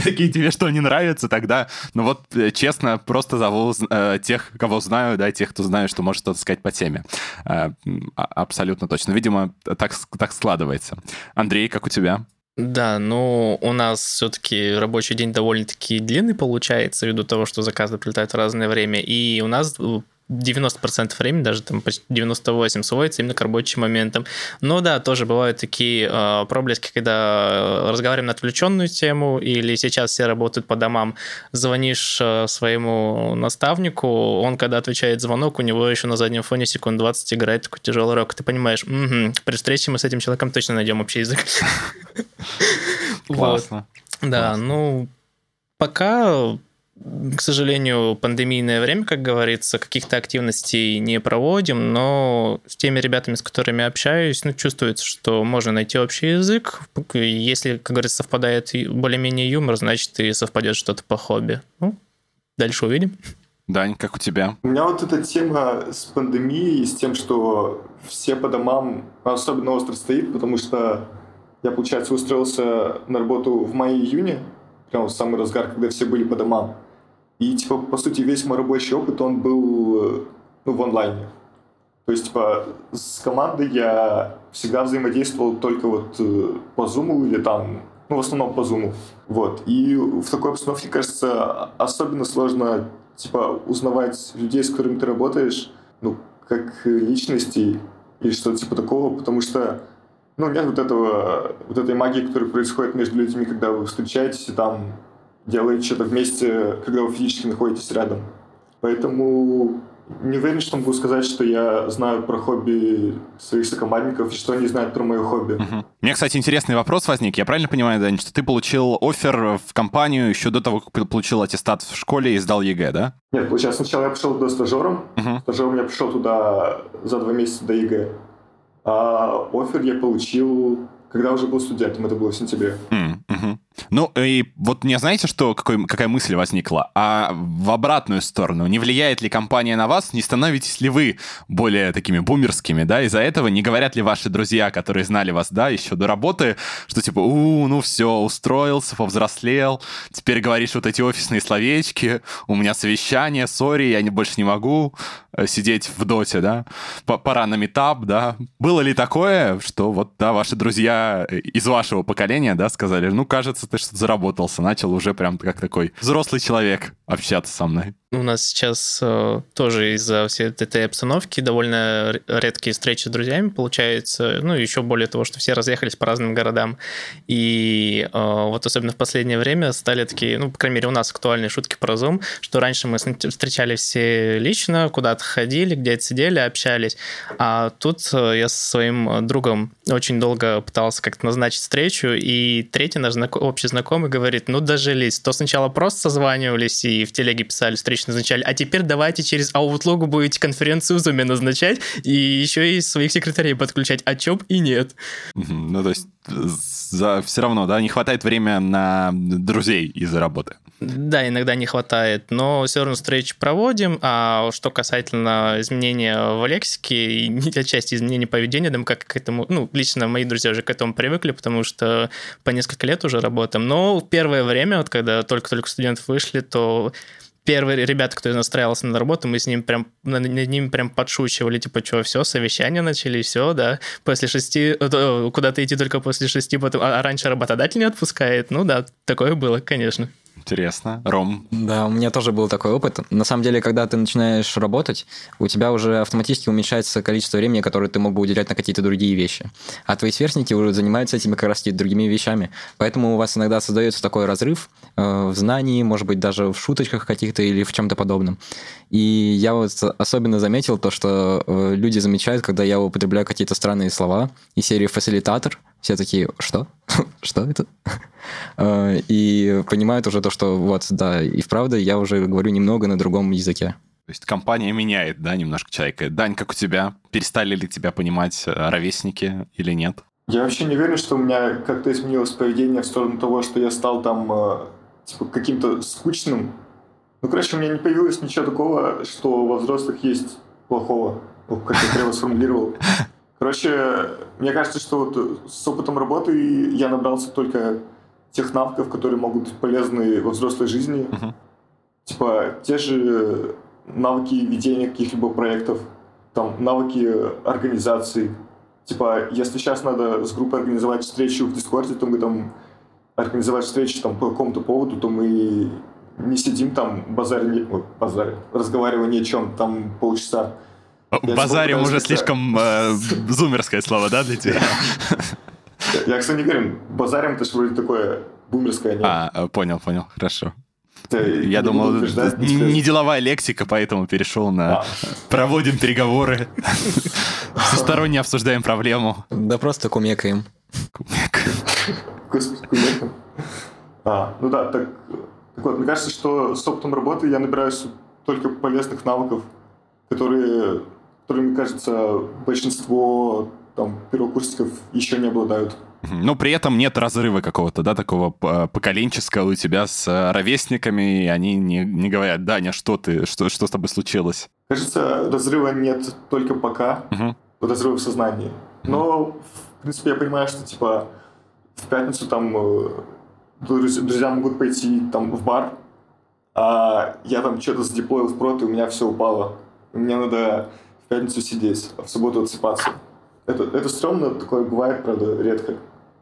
Такие 0.03 0.31
тебе 0.31 0.51
что, 0.51 0.69
не 0.69 0.81
нравится 0.81 1.27
тогда? 1.27 1.67
Ну 1.95 2.03
вот, 2.03 2.23
э, 2.35 2.51
честно, 2.51 2.99
просто 2.99 3.39
зову 3.39 3.73
э, 3.89 4.19
тех, 4.21 4.51
кого 4.59 4.81
знаю, 4.81 5.17
да, 5.17 5.31
тех, 5.31 5.49
кто 5.49 5.63
знает, 5.63 5.89
что 5.89 6.03
может 6.03 6.21
что-то 6.21 6.39
сказать 6.39 6.61
по 6.61 6.71
теме. 6.71 7.03
Э, 7.43 7.71
а, 8.15 8.23
абсолютно 8.23 8.87
точно. 8.87 9.11
Видимо, 9.11 9.55
так, 9.63 9.93
так 10.19 10.31
складывается. 10.31 10.97
Андрей, 11.33 11.67
как 11.69 11.87
у 11.87 11.89
тебя? 11.89 12.23
Да, 12.55 12.99
ну 12.99 13.57
у 13.61 13.73
нас 13.73 13.99
все-таки 13.99 14.75
рабочий 14.75 15.15
день 15.15 15.33
довольно-таки 15.33 15.99
длинный 15.99 16.35
получается, 16.35 17.05
ввиду 17.05 17.23
того, 17.23 17.45
что 17.45 17.63
заказы 17.63 17.97
прилетают 17.97 18.31
в 18.31 18.35
разное 18.35 18.69
время. 18.69 19.01
И 19.01 19.41
у 19.41 19.47
нас 19.47 19.75
90% 20.29 21.13
времени, 21.19 21.43
даже 21.43 21.61
там 21.61 21.81
почти 21.81 22.03
98 22.09 22.81
сводится 22.81 23.21
именно 23.21 23.35
к 23.35 23.41
рабочим 23.41 23.81
моментам. 23.81 24.25
Но 24.59 24.81
да, 24.81 24.99
тоже 24.99 25.25
бывают 25.25 25.57
такие 25.57 26.09
э, 26.11 26.45
проблески, 26.49 26.91
когда 26.91 27.91
разговариваем 27.91 28.25
на 28.25 28.31
отвлеченную 28.31 28.87
тему, 28.87 29.37
или 29.37 29.75
сейчас 29.75 30.11
все 30.11 30.25
работают 30.25 30.65
по 30.65 30.75
домам, 30.75 31.15
звонишь 31.51 32.17
э, 32.19 32.47
своему 32.47 33.35
наставнику, 33.35 34.07
он, 34.41 34.57
когда 34.57 34.79
отвечает 34.79 35.21
звонок, 35.21 35.59
у 35.59 35.61
него 35.61 35.87
еще 35.87 36.07
на 36.07 36.17
заднем 36.17 36.41
фоне 36.41 36.65
секунд 36.65 36.97
20 36.97 37.33
играет 37.35 37.63
такой 37.63 37.79
тяжелый 37.81 38.15
рок. 38.15 38.33
Ты 38.33 38.43
понимаешь, 38.43 38.83
угу, 38.83 39.33
при 39.43 39.55
встрече 39.55 39.91
мы 39.91 39.99
с 39.99 40.05
этим 40.05 40.19
человеком 40.19 40.49
точно 40.49 40.75
найдем 40.75 41.01
общий 41.01 41.19
язык. 41.19 41.45
Классно. 43.27 43.85
Да, 44.21 44.57
ну, 44.57 45.07
пока 45.77 46.57
к 46.97 47.41
сожалению, 47.41 48.15
пандемийное 48.15 48.79
время, 48.79 49.03
как 49.03 49.21
говорится, 49.21 49.79
каких-то 49.79 50.15
активностей 50.15 50.99
не 50.99 51.19
проводим, 51.19 51.91
но 51.91 52.61
с 52.65 52.77
теми 52.77 52.99
ребятами, 52.99 53.35
с 53.35 53.41
которыми 53.41 53.83
общаюсь, 53.83 54.45
ну, 54.45 54.53
чувствуется, 54.53 55.05
что 55.05 55.43
можно 55.43 55.73
найти 55.73 55.99
общий 55.99 56.27
язык. 56.27 56.81
Если, 57.13 57.77
как 57.77 57.95
говорится, 57.95 58.17
совпадает 58.17 58.71
более-менее 58.89 59.49
юмор, 59.49 59.75
значит, 59.75 60.17
и 60.19 60.31
совпадет 60.31 60.77
что-то 60.77 61.03
по 61.03 61.17
хобби. 61.17 61.61
Ну, 61.81 61.95
дальше 62.57 62.85
увидим. 62.85 63.17
Дань, 63.67 63.95
как 63.95 64.15
у 64.15 64.19
тебя? 64.19 64.55
У 64.63 64.67
меня 64.67 64.85
вот 64.85 65.03
эта 65.03 65.21
тема 65.21 65.91
с 65.91 66.05
пандемией, 66.05 66.85
с 66.85 66.95
тем, 66.95 67.13
что 67.13 67.85
все 68.07 68.35
по 68.35 68.47
домам 68.47 69.09
особенно 69.23 69.71
остро 69.71 69.93
стоит, 69.93 70.31
потому 70.31 70.57
что 70.57 71.09
я, 71.63 71.71
получается, 71.71 72.13
устроился 72.13 73.01
на 73.07 73.19
работу 73.19 73.65
в 73.65 73.73
мае-июне, 73.73 74.39
прям 74.91 75.07
в 75.07 75.11
самый 75.11 75.37
разгар, 75.37 75.71
когда 75.71 75.89
все 75.89 76.05
были 76.05 76.23
по 76.23 76.35
домам. 76.35 76.77
И, 77.39 77.55
типа, 77.55 77.77
по 77.77 77.97
сути, 77.97 78.21
весь 78.21 78.45
мой 78.45 78.57
рабочий 78.57 78.95
опыт, 78.95 79.19
он 79.21 79.41
был 79.41 80.27
ну, 80.65 80.73
в 80.73 80.81
онлайне. 80.81 81.29
То 82.05 82.11
есть, 82.11 82.25
типа, 82.25 82.65
с 82.91 83.19
командой 83.23 83.69
я 83.69 84.37
всегда 84.51 84.83
взаимодействовал 84.83 85.55
только 85.55 85.87
вот 85.87 86.15
э, 86.19 86.53
по 86.75 86.83
Zoom 86.83 87.27
или 87.27 87.41
там, 87.41 87.81
ну, 88.09 88.17
в 88.17 88.19
основном 88.19 88.53
по 88.53 88.61
Zoom. 88.61 88.93
Вот. 89.27 89.63
И 89.65 89.95
в 89.95 90.29
такой 90.29 90.51
обстановке, 90.51 90.87
кажется, 90.87 91.71
особенно 91.77 92.23
сложно, 92.23 92.89
типа, 93.15 93.59
узнавать 93.65 94.33
людей, 94.35 94.63
с 94.63 94.69
которыми 94.69 94.99
ты 94.99 95.05
работаешь, 95.07 95.71
ну, 96.01 96.17
как 96.47 96.85
личностей 96.85 97.79
или 98.19 98.31
что-то 98.31 98.57
типа 98.57 98.75
такого, 98.75 99.15
потому 99.15 99.41
что 99.41 99.81
ну, 100.37 100.51
нет 100.51 100.65
вот 100.65 100.79
этого, 100.79 101.55
вот 101.67 101.77
этой 101.77 101.95
магии, 101.95 102.27
которая 102.27 102.49
происходит 102.49 102.95
между 102.95 103.17
людьми, 103.17 103.45
когда 103.45 103.71
вы 103.71 103.85
встречаетесь 103.85 104.49
и 104.49 104.51
там 104.51 104.93
делаете 105.45 105.85
что-то 105.85 106.03
вместе, 106.05 106.77
когда 106.85 107.01
вы 107.01 107.13
физически 107.13 107.47
находитесь 107.47 107.91
рядом. 107.91 108.19
Поэтому 108.81 109.81
не 110.21 110.37
уверен, 110.37 110.61
что 110.61 110.77
могу 110.77 110.93
сказать, 110.93 111.25
что 111.25 111.43
я 111.43 111.89
знаю 111.89 112.23
про 112.23 112.37
хобби 112.37 113.15
своих 113.39 113.65
сокомандников 113.65 114.31
и 114.31 114.35
что 114.35 114.53
они 114.53 114.67
знают 114.67 114.93
про 114.93 115.03
мое 115.03 115.23
хобби. 115.23 115.53
Угу. 115.53 115.85
Меня, 116.01 116.13
кстати, 116.13 116.37
интересный 116.37 116.75
вопрос 116.75 117.07
возник. 117.07 117.37
Я 117.37 117.45
правильно 117.45 117.67
понимаю, 117.67 117.99
Дани, 117.99 118.17
что 118.17 118.31
ты 118.31 118.43
получил 118.43 118.97
офер 119.01 119.59
в 119.65 119.73
компанию 119.73 120.29
еще 120.29 120.51
до 120.51 120.61
того, 120.61 120.81
как 120.81 121.09
получил 121.09 121.41
аттестат 121.41 121.81
в 121.81 121.95
школе 121.95 122.35
и 122.35 122.37
сдал 122.37 122.61
ЕГЭ, 122.61 122.91
да? 122.91 123.15
Нет, 123.31 123.49
получается, 123.49 123.83
сначала 123.83 124.03
я 124.03 124.09
пришел 124.09 124.33
туда 124.35 124.49
стажером. 124.49 125.05
Угу. 125.17 125.39
Стажером 125.41 125.75
я 125.77 125.83
пришел 125.83 126.11
туда 126.11 126.81
за 127.03 127.19
два 127.19 127.33
месяца 127.33 127.65
до 127.65 127.73
ЕГЭ. 127.73 128.09
А 128.83 129.49
офер 129.53 129.81
я 129.81 129.95
получил, 129.95 130.87
когда 131.09 131.31
уже 131.31 131.47
был 131.47 131.59
студентом, 131.59 132.05
это 132.05 132.15
было 132.15 132.31
в 132.31 132.35
сентябре. 132.35 132.77
Угу. 132.91 133.59
Ну, 133.89 134.11
и 134.15 134.51
вот 134.55 134.83
не 134.83 134.97
знаете, 134.99 135.27
что, 135.27 135.53
какой, 135.53 135.85
какая 135.85 136.07
мысль 136.07 136.35
возникла? 136.35 136.91
А 136.95 137.31
в 137.33 137.69
обратную 137.71 138.21
сторону, 138.21 138.67
не 138.67 138.79
влияет 138.79 139.21
ли 139.21 139.29
компания 139.29 139.75
на 139.75 139.87
вас, 139.87 140.13
не 140.13 140.21
становитесь 140.21 140.81
ли 140.81 140.89
вы 140.89 141.17
более 141.47 141.91
такими 141.91 142.19
бумерскими, 142.19 142.83
да, 142.83 143.01
из-за 143.03 143.19
этого 143.19 143.47
не 143.47 143.61
говорят 143.61 143.95
ли 143.95 144.01
ваши 144.01 144.29
друзья, 144.29 144.71
которые 144.71 145.03
знали 145.03 145.31
вас, 145.31 145.47
да, 145.51 145.69
еще 145.69 145.95
до 145.95 146.07
работы, 146.07 146.55
что 146.87 147.01
типа, 147.01 147.19
у, 147.19 147.67
ну 147.67 147.81
все, 147.81 148.09
устроился, 148.19 148.95
повзрослел, 148.95 149.81
теперь 150.11 150.39
говоришь 150.39 150.75
вот 150.75 150.85
эти 150.85 151.01
офисные 151.01 151.41
словечки, 151.41 152.21
у 152.47 152.55
меня 152.55 152.73
совещание, 152.73 153.47
сори, 153.47 153.85
я 153.85 154.01
не, 154.01 154.09
больше 154.09 154.33
не 154.37 154.43
могу 154.43 154.93
э, 155.33 155.47
сидеть 155.47 155.89
в 155.95 156.05
доте, 156.05 156.41
да, 156.41 156.65
пора 157.05 157.45
на 157.47 157.55
метап, 157.55 158.05
да. 158.05 158.37
Было 158.59 158.81
ли 158.81 158.93
такое, 158.93 159.59
что 159.59 159.91
вот, 159.91 160.13
да, 160.17 160.33
ваши 160.33 160.55
друзья 160.55 161.25
из 161.29 161.65
вашего 161.65 162.03
поколения, 162.03 162.55
да, 162.55 162.69
сказали, 162.69 163.09
ну, 163.09 163.25
кажется, 163.25 163.64
кажется, 163.67 163.91
ты 163.91 163.95
что-то 163.95 163.97
заработался, 163.97 164.61
начал 164.61 164.93
уже 164.93 165.13
прям 165.13 165.37
как 165.37 165.59
такой 165.59 165.93
взрослый 166.01 166.41
человек 166.41 166.93
общаться 167.05 167.53
со 167.53 167.67
мной. 167.67 167.93
У 168.11 168.23
нас 168.23 168.43
сейчас 168.43 168.99
э, 169.01 169.41
тоже 169.53 169.93
из-за 169.95 170.27
всей 170.27 170.47
этой 170.47 170.85
обстановки 170.85 171.41
довольно 171.41 172.13
редкие 172.27 172.73
встречи 172.73 173.07
с 173.07 173.11
друзьями 173.11 173.49
получаются. 173.49 174.39
Ну, 174.41 174.53
еще 174.53 174.81
более 174.81 175.07
того, 175.07 175.25
что 175.25 175.39
все 175.39 175.53
разъехались 175.53 175.95
по 175.95 176.05
разным 176.05 176.33
городам. 176.33 176.77
И 177.27 178.07
э, 178.11 178.17
вот 178.17 178.65
особенно 178.65 178.93
в 178.93 178.95
последнее 178.95 179.37
время 179.37 179.73
стали 179.73 180.05
такие, 180.05 180.37
ну, 180.37 180.49
по 180.49 180.57
крайней 180.57 180.75
мере, 180.75 180.87
у 180.87 180.91
нас 180.91 181.11
актуальные 181.11 181.49
шутки 181.49 181.75
про 181.77 181.95
Zoom, 181.95 182.23
что 182.41 182.59
раньше 182.59 182.87
мы 182.87 182.97
встречали 182.97 183.75
все 183.75 184.39
лично, 184.39 184.89
куда-то 184.89 185.23
ходили, 185.23 185.75
где-то 185.75 186.01
сидели, 186.01 186.39
общались. 186.39 186.97
А 187.37 187.71
тут 187.71 188.07
э, 188.13 188.37
я 188.37 188.49
со 188.49 188.69
своим 188.69 189.27
другом 189.27 189.73
очень 189.87 190.19
долго 190.19 190.61
пытался 190.61 191.01
как-то 191.01 191.25
назначить 191.25 191.61
встречу, 191.61 192.09
и 192.09 192.63
третий 192.63 192.99
наш 192.99 193.13
знаком, 193.13 193.43
общий 193.55 193.69
знакомый 193.69 194.09
говорит, 194.09 194.49
ну, 194.49 194.59
дожились. 194.59 195.17
То 195.19 195.31
сначала 195.31 195.69
просто 195.69 196.01
созванивались 196.01 196.83
и 196.83 197.05
в 197.05 197.13
телеге 197.13 197.45
писали 197.45 197.75
встречу 197.75 198.03
назначали, 198.07 198.43
а 198.43 198.53
теперь 198.53 198.81
давайте 198.81 199.23
через 199.23 199.53
Outlook 199.53 200.07
будете 200.07 200.41
конференцию 200.41 200.99
в 200.99 201.01
Zoom 201.01 201.23
назначать 201.23 201.79
и 202.03 202.11
еще 202.11 202.75
и 202.75 202.81
своих 202.81 203.13
секретарей 203.13 203.55
подключать, 203.55 204.01
а 204.03 204.15
чё 204.15 204.37
и 204.49 204.59
нет. 204.59 204.93
Ну, 205.35 205.81
то 205.81 205.89
есть 205.89 206.07
за, 206.25 207.21
все 207.21 207.41
равно, 207.41 207.65
да, 207.65 207.79
не 207.79 207.87
хватает 207.87 208.25
времени 208.25 208.57
на 208.57 209.11
друзей 209.13 209.87
из-за 209.87 210.19
работы. 210.19 210.57
Да, 210.81 211.25
иногда 211.27 211.55
не 211.55 211.65
хватает, 211.65 212.31
но 212.31 212.65
все 212.65 212.81
равно 212.81 212.95
встречи 212.95 213.33
проводим. 213.39 213.97
А 214.01 214.49
что 214.51 214.71
касательно 214.71 215.55
изменения 215.59 216.17
в 216.17 216.45
лексике 216.45 216.95
и 216.95 217.59
отчасти 217.59 217.95
изменения 217.95 218.27
поведения, 218.27 218.69
да, 218.69 218.77
мы 218.77 218.83
как 218.83 219.05
к 219.05 219.15
этому, 219.15 219.45
ну, 219.47 219.69
лично 219.71 220.07
мои 220.07 220.25
друзья 220.25 220.51
уже 220.51 220.61
к 220.61 220.69
этому 220.69 220.93
привыкли, 220.93 221.31
потому 221.31 221.63
что 221.63 222.09
по 222.43 222.49
несколько 222.49 222.85
лет 222.87 223.05
уже 223.05 223.21
работаем. 223.21 223.67
Но 223.67 224.01
первое 224.01 224.43
время, 224.43 224.79
вот 224.79 224.89
когда 224.89 225.23
только-только 225.23 225.69
студентов 225.69 226.09
вышли, 226.09 226.41
то 226.41 226.91
первые 227.45 227.85
ребята, 227.85 228.17
кто 228.17 228.33
настраивался 228.33 228.87
на 228.87 228.99
работу, 228.99 229.29
мы 229.29 229.39
с 229.39 229.47
ним 229.47 229.63
прям, 229.63 229.87
над 230.03 230.27
ними 230.27 230.67
прям 230.67 230.89
подшучивали, 230.89 231.57
типа, 231.57 231.85
что, 231.85 232.03
все, 232.03 232.23
совещания 232.25 232.81
начали, 232.81 233.21
все, 233.21 233.53
да, 233.53 233.79
после 234.03 234.27
шести, 234.27 234.75
э, 234.77 235.29
куда-то 235.33 235.63
идти 235.63 235.77
только 235.77 236.01
после 236.01 236.27
шести, 236.27 236.57
потом, 236.57 236.81
а, 236.81 236.99
а 236.99 237.01
раньше 237.01 237.29
работодатель 237.29 237.79
не 237.79 237.85
отпускает, 237.85 238.51
ну 238.51 238.65
да, 238.65 238.85
такое 239.05 239.35
было, 239.35 239.59
конечно. 239.59 240.09
Интересно. 240.45 241.01
Ром? 241.05 241.47
Да, 241.49 241.87
у 241.87 241.89
меня 241.89 242.11
тоже 242.11 242.31
был 242.31 242.47
такой 242.47 242.71
опыт. 242.71 242.99
На 243.09 243.23
самом 243.23 243.41
деле, 243.41 243.61
когда 243.61 243.87
ты 243.87 243.97
начинаешь 243.97 244.55
работать, 244.57 245.07
у 245.39 245.47
тебя 245.47 245.71
уже 245.71 246.01
автоматически 246.01 246.49
уменьшается 246.49 247.01
количество 247.01 247.37
времени, 247.37 247.61
которое 247.61 247.87
ты 247.87 247.97
мог 247.97 248.13
бы 248.13 248.21
уделять 248.21 248.49
на 248.49 248.55
какие-то 248.55 248.83
другие 248.83 249.15
вещи. 249.15 249.49
А 249.85 249.95
твои 249.95 250.11
сверстники 250.11 250.53
уже 250.53 250.71
занимаются 250.73 251.17
этими 251.17 251.33
как 251.33 251.49
раз 251.49 251.63
другими 251.63 252.03
вещами. 252.03 252.51
Поэтому 252.77 253.15
у 253.15 253.17
вас 253.17 253.35
иногда 253.37 253.59
создается 253.59 254.03
такой 254.03 254.25
разрыв 254.25 254.69
э, 254.95 255.27
в 255.29 255.35
знании, 255.35 255.81
может 255.81 256.05
быть, 256.05 256.19
даже 256.19 256.53
в 256.53 256.57
шуточках 256.57 257.07
каких-то 257.07 257.41
или 257.41 257.63
в 257.63 257.73
чем-то 257.73 257.95
подобном. 257.95 258.37
И 258.91 258.99
я 258.99 259.55
вот 259.55 259.71
особенно 259.97 260.39
заметил 260.39 260.77
то, 260.77 260.91
что 260.91 261.43
э, 261.45 261.73
люди 261.75 261.97
замечают, 261.97 262.43
когда 262.43 262.63
я 262.63 262.79
употребляю 262.79 263.25
какие-то 263.25 263.55
странные 263.55 263.89
слова 263.89 264.29
из 264.55 264.67
серии 264.67 264.85
«фасилитатор», 264.85 265.59
все 265.85 265.95
такие, 265.95 266.27
что? 266.39 266.65
что 267.21 267.43
это? 267.43 267.67
Э, 268.57 268.99
и 269.07 269.61
понимают 269.69 270.07
уже 270.07 270.19
то, 270.19 270.31
что 270.31 270.57
вот, 270.57 270.87
да, 270.89 271.21
и 271.21 271.41
вправду 271.41 271.75
я 271.75 271.99
уже 271.99 272.25
говорю 272.25 272.49
немного 272.49 272.87
на 272.87 272.97
другом 272.97 273.29
языке. 273.29 273.75
То 274.07 274.11
есть 274.11 274.25
компания 274.25 274.71
меняет, 274.71 275.21
да, 275.21 275.35
немножко 275.35 275.69
человека. 275.69 276.09
Дань, 276.09 276.33
как 276.33 276.49
у 276.49 276.53
тебя? 276.55 276.95
Перестали 277.11 277.55
ли 277.55 277.67
тебя 277.67 277.91
понимать 277.91 278.45
э, 278.47 278.51
ровесники 278.51 279.47
или 279.53 279.73
нет? 279.73 280.03
Я 280.27 280.41
вообще 280.41 280.63
не 280.63 280.75
уверен, 280.75 280.97
что 280.97 281.15
у 281.15 281.17
меня 281.19 281.57
как-то 281.57 281.91
изменилось 281.91 282.31
поведение 282.31 282.81
в 282.81 282.87
сторону 282.87 283.19
того, 283.19 283.43
что 283.43 283.59
я 283.59 283.69
стал 283.69 284.01
там 284.01 284.31
э, 284.31 284.65
типа 285.05 285.25
каким-то 285.25 285.83
скучным. 285.83 286.53
Ну, 287.21 287.29
короче, 287.29 287.57
у 287.57 287.59
меня 287.59 287.73
не 287.73 287.79
появилось 287.79 288.23
ничего 288.23 288.45
такого, 288.45 289.05
что 289.05 289.45
во 289.45 289.59
взрослых 289.59 290.03
есть 290.03 290.39
плохого. 290.67 291.21
Как 291.47 291.77
я 291.83 291.93
прямо 291.93 292.11
сформулировал. 292.11 292.75
Короче, 293.45 294.09
мне 294.39 294.51
кажется, 294.53 294.79
что 294.79 295.05
вот 295.05 295.41
с 295.47 295.67
опытом 295.67 295.99
работы 295.99 296.71
я 296.71 296.89
набрался 296.89 297.29
только 297.29 297.77
тех 298.31 298.55
навыков, 298.55 298.89
которые 298.89 299.19
могут 299.19 299.43
быть 299.43 299.53
полезны 299.53 300.19
во 300.19 300.31
взрослой 300.31 300.65
жизни. 300.65 301.07
Uh-huh. 301.07 301.31
Типа 302.05 302.55
те 302.63 302.79
же 302.79 303.53
навыки 303.85 304.33
ведения 304.33 304.87
каких-либо 304.87 305.29
проектов, 305.29 305.79
там 306.33 306.55
навыки 306.57 307.07
организации. 307.47 308.35
Типа, 308.85 309.29
если 309.29 309.59
сейчас 309.59 309.83
надо 309.83 310.25
с 310.25 310.33
группой 310.33 310.61
организовать 310.61 311.03
встречу 311.03 311.45
в 311.45 311.53
Дискорде, 311.53 311.93
то 311.93 312.07
мы 312.07 312.17
там 312.17 312.51
организовать 313.15 313.65
встречу 313.65 314.01
там 314.01 314.17
по 314.17 314.31
какому-то 314.31 314.61
поводу, 314.61 314.97
то 314.97 315.07
мы 315.07 315.69
не 316.17 316.37
сидим 316.37 316.71
там 316.71 317.13
базарь, 317.13 317.67
базарь, 317.99 318.33
разговаривая 318.53 319.05
ни 319.05 319.19
о 319.19 319.23
чем 319.23 319.55
там 319.55 319.91
полчаса. 319.99 320.55
Базарим 321.21 321.81
уже 321.81 321.99
слишком 321.99 322.57
э, 322.57 322.93
зумерское 323.29 323.81
слово, 323.81 324.09
да, 324.09 324.23
для 324.23 324.35
тебя? 324.35 324.61
Я, 326.07 326.19
кстати, 326.19 326.37
не 326.37 326.43
уверен. 326.43 326.79
Базарим 326.89 327.31
это 327.35 327.45
же 327.45 327.51
вроде 327.53 327.75
такое 327.75 328.23
бумерское, 328.49 328.93
нет? 328.93 329.03
А, 329.03 329.31
э, 329.33 329.47
понял, 329.47 329.79
понял, 329.79 330.07
хорошо. 330.13 330.53
Я 331.11 331.61
думал, 331.61 331.91
не 331.91 332.81
деловая 332.81 333.19
лексика, 333.19 333.65
поэтому 333.65 334.07
перешел 334.07 334.51
на 334.51 334.79
а. 334.79 334.85
проводим 335.29 335.77
переговоры, 335.77 336.47
всесторонне 337.55 338.19
обсуждаем 338.19 338.63
проблему. 338.63 339.25
Да 339.29 339.57
просто 339.57 339.89
кумекаем. 339.89 340.45
Кумекаем. 342.29 343.13
А, 344.03 344.35
ну 344.39 344.49
да, 344.49 344.65
так, 344.65 344.89
так 345.55 345.65
вот, 345.65 345.77
мне 345.77 345.87
кажется, 345.87 346.09
что 346.11 346.55
с 346.55 346.67
опытом 346.67 346.93
работы 346.93 347.27
я 347.27 347.39
набираюсь 347.39 347.85
только 348.25 348.49
полезных 348.49 349.03
навыков, 349.03 349.43
которые 350.09 350.81
которым, 351.27 351.47
мне 351.47 351.55
кажется, 351.55 352.19
большинство 352.45 353.49
там, 353.75 353.99
первокурсников 354.11 354.69
еще 354.93 355.17
не 355.17 355.27
обладают. 355.27 355.75
Но 356.11 356.35
при 356.35 356.51
этом 356.51 356.77
нет 356.77 356.97
разрыва 356.97 357.41
какого-то, 357.41 357.81
да, 357.81 357.95
такого 357.95 358.29
поколенческого 358.29 359.51
у 359.51 359.55
тебя 359.55 359.87
с 359.87 360.07
э, 360.07 360.31
ровесниками, 360.31 361.23
и 361.23 361.27
они 361.27 361.55
не, 361.55 361.83
не 361.83 362.09
говорят, 362.09 362.45
Даня, 362.45 362.71
что 362.71 362.97
ты, 362.97 363.25
что, 363.25 363.49
что 363.49 363.65
с 363.65 363.71
тобой 363.71 363.89
случилось? 363.89 364.47
Кажется, 364.69 365.31
разрыва 365.31 365.73
нет 365.73 366.15
только 366.29 366.53
пока, 366.53 367.05
угу. 367.09 367.35
разрыва 367.67 367.95
в 367.95 367.99
сознании. 367.99 368.51
Но, 368.83 369.31
в 369.79 369.81
принципе, 369.81 370.11
я 370.11 370.15
понимаю, 370.15 370.47
что, 370.47 370.63
типа, 370.63 371.07
в 371.75 371.87
пятницу 371.87 372.27
там 372.27 372.55
э, 372.55 372.89
друзья 373.61 374.29
могут 374.29 374.59
пойти 374.59 375.01
там 375.11 375.31
в 375.31 375.43
бар, 375.43 375.73
а 376.53 377.17
я 377.23 377.41
там 377.41 377.59
что-то 377.59 377.83
задеплоил 377.83 378.27
в 378.27 378.37
прот, 378.37 378.61
и 378.61 378.65
у 378.65 378.69
меня 378.69 378.87
все 378.89 379.07
упало. 379.07 379.57
Мне 379.91 380.15
надо 380.17 380.69
в 381.05 381.07
пятницу 381.07 381.41
сидеть, 381.41 381.91
а 381.97 382.03
в 382.03 382.09
субботу 382.09 382.41
отсыпаться. 382.41 382.93
Это, 383.45 383.63
это 383.63 383.89
стрёмно, 383.89 384.35
такое 384.35 384.63
бывает, 384.63 385.03
правда, 385.03 385.41
редко, 385.41 385.77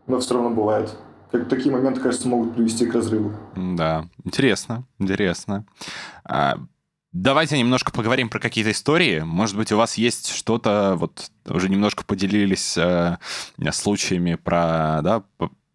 но 0.08 0.20
все 0.20 0.34
равно 0.34 0.50
бывает. 0.50 0.96
Как, 1.32 1.48
такие 1.48 1.72
моменты, 1.74 2.02
кажется, 2.02 2.28
могут 2.28 2.54
привести 2.54 2.86
к 2.86 2.94
разрыву. 2.94 3.32
Да, 3.56 4.08
интересно, 4.24 4.84
интересно. 5.00 5.66
А, 6.26 6.58
давайте 7.14 7.58
немножко 7.58 7.92
поговорим 7.92 8.30
про 8.30 8.40
какие-то 8.40 8.72
истории. 8.72 9.22
Может 9.22 9.56
быть, 9.56 9.72
у 9.72 9.78
вас 9.78 9.96
есть 9.96 10.32
что-то, 10.32 10.96
вот 10.98 11.32
уже 11.48 11.70
немножко 11.70 12.04
поделились 12.04 12.78
э, 12.78 13.18
случаями 13.72 14.36
про, 14.36 15.00
да, 15.02 15.24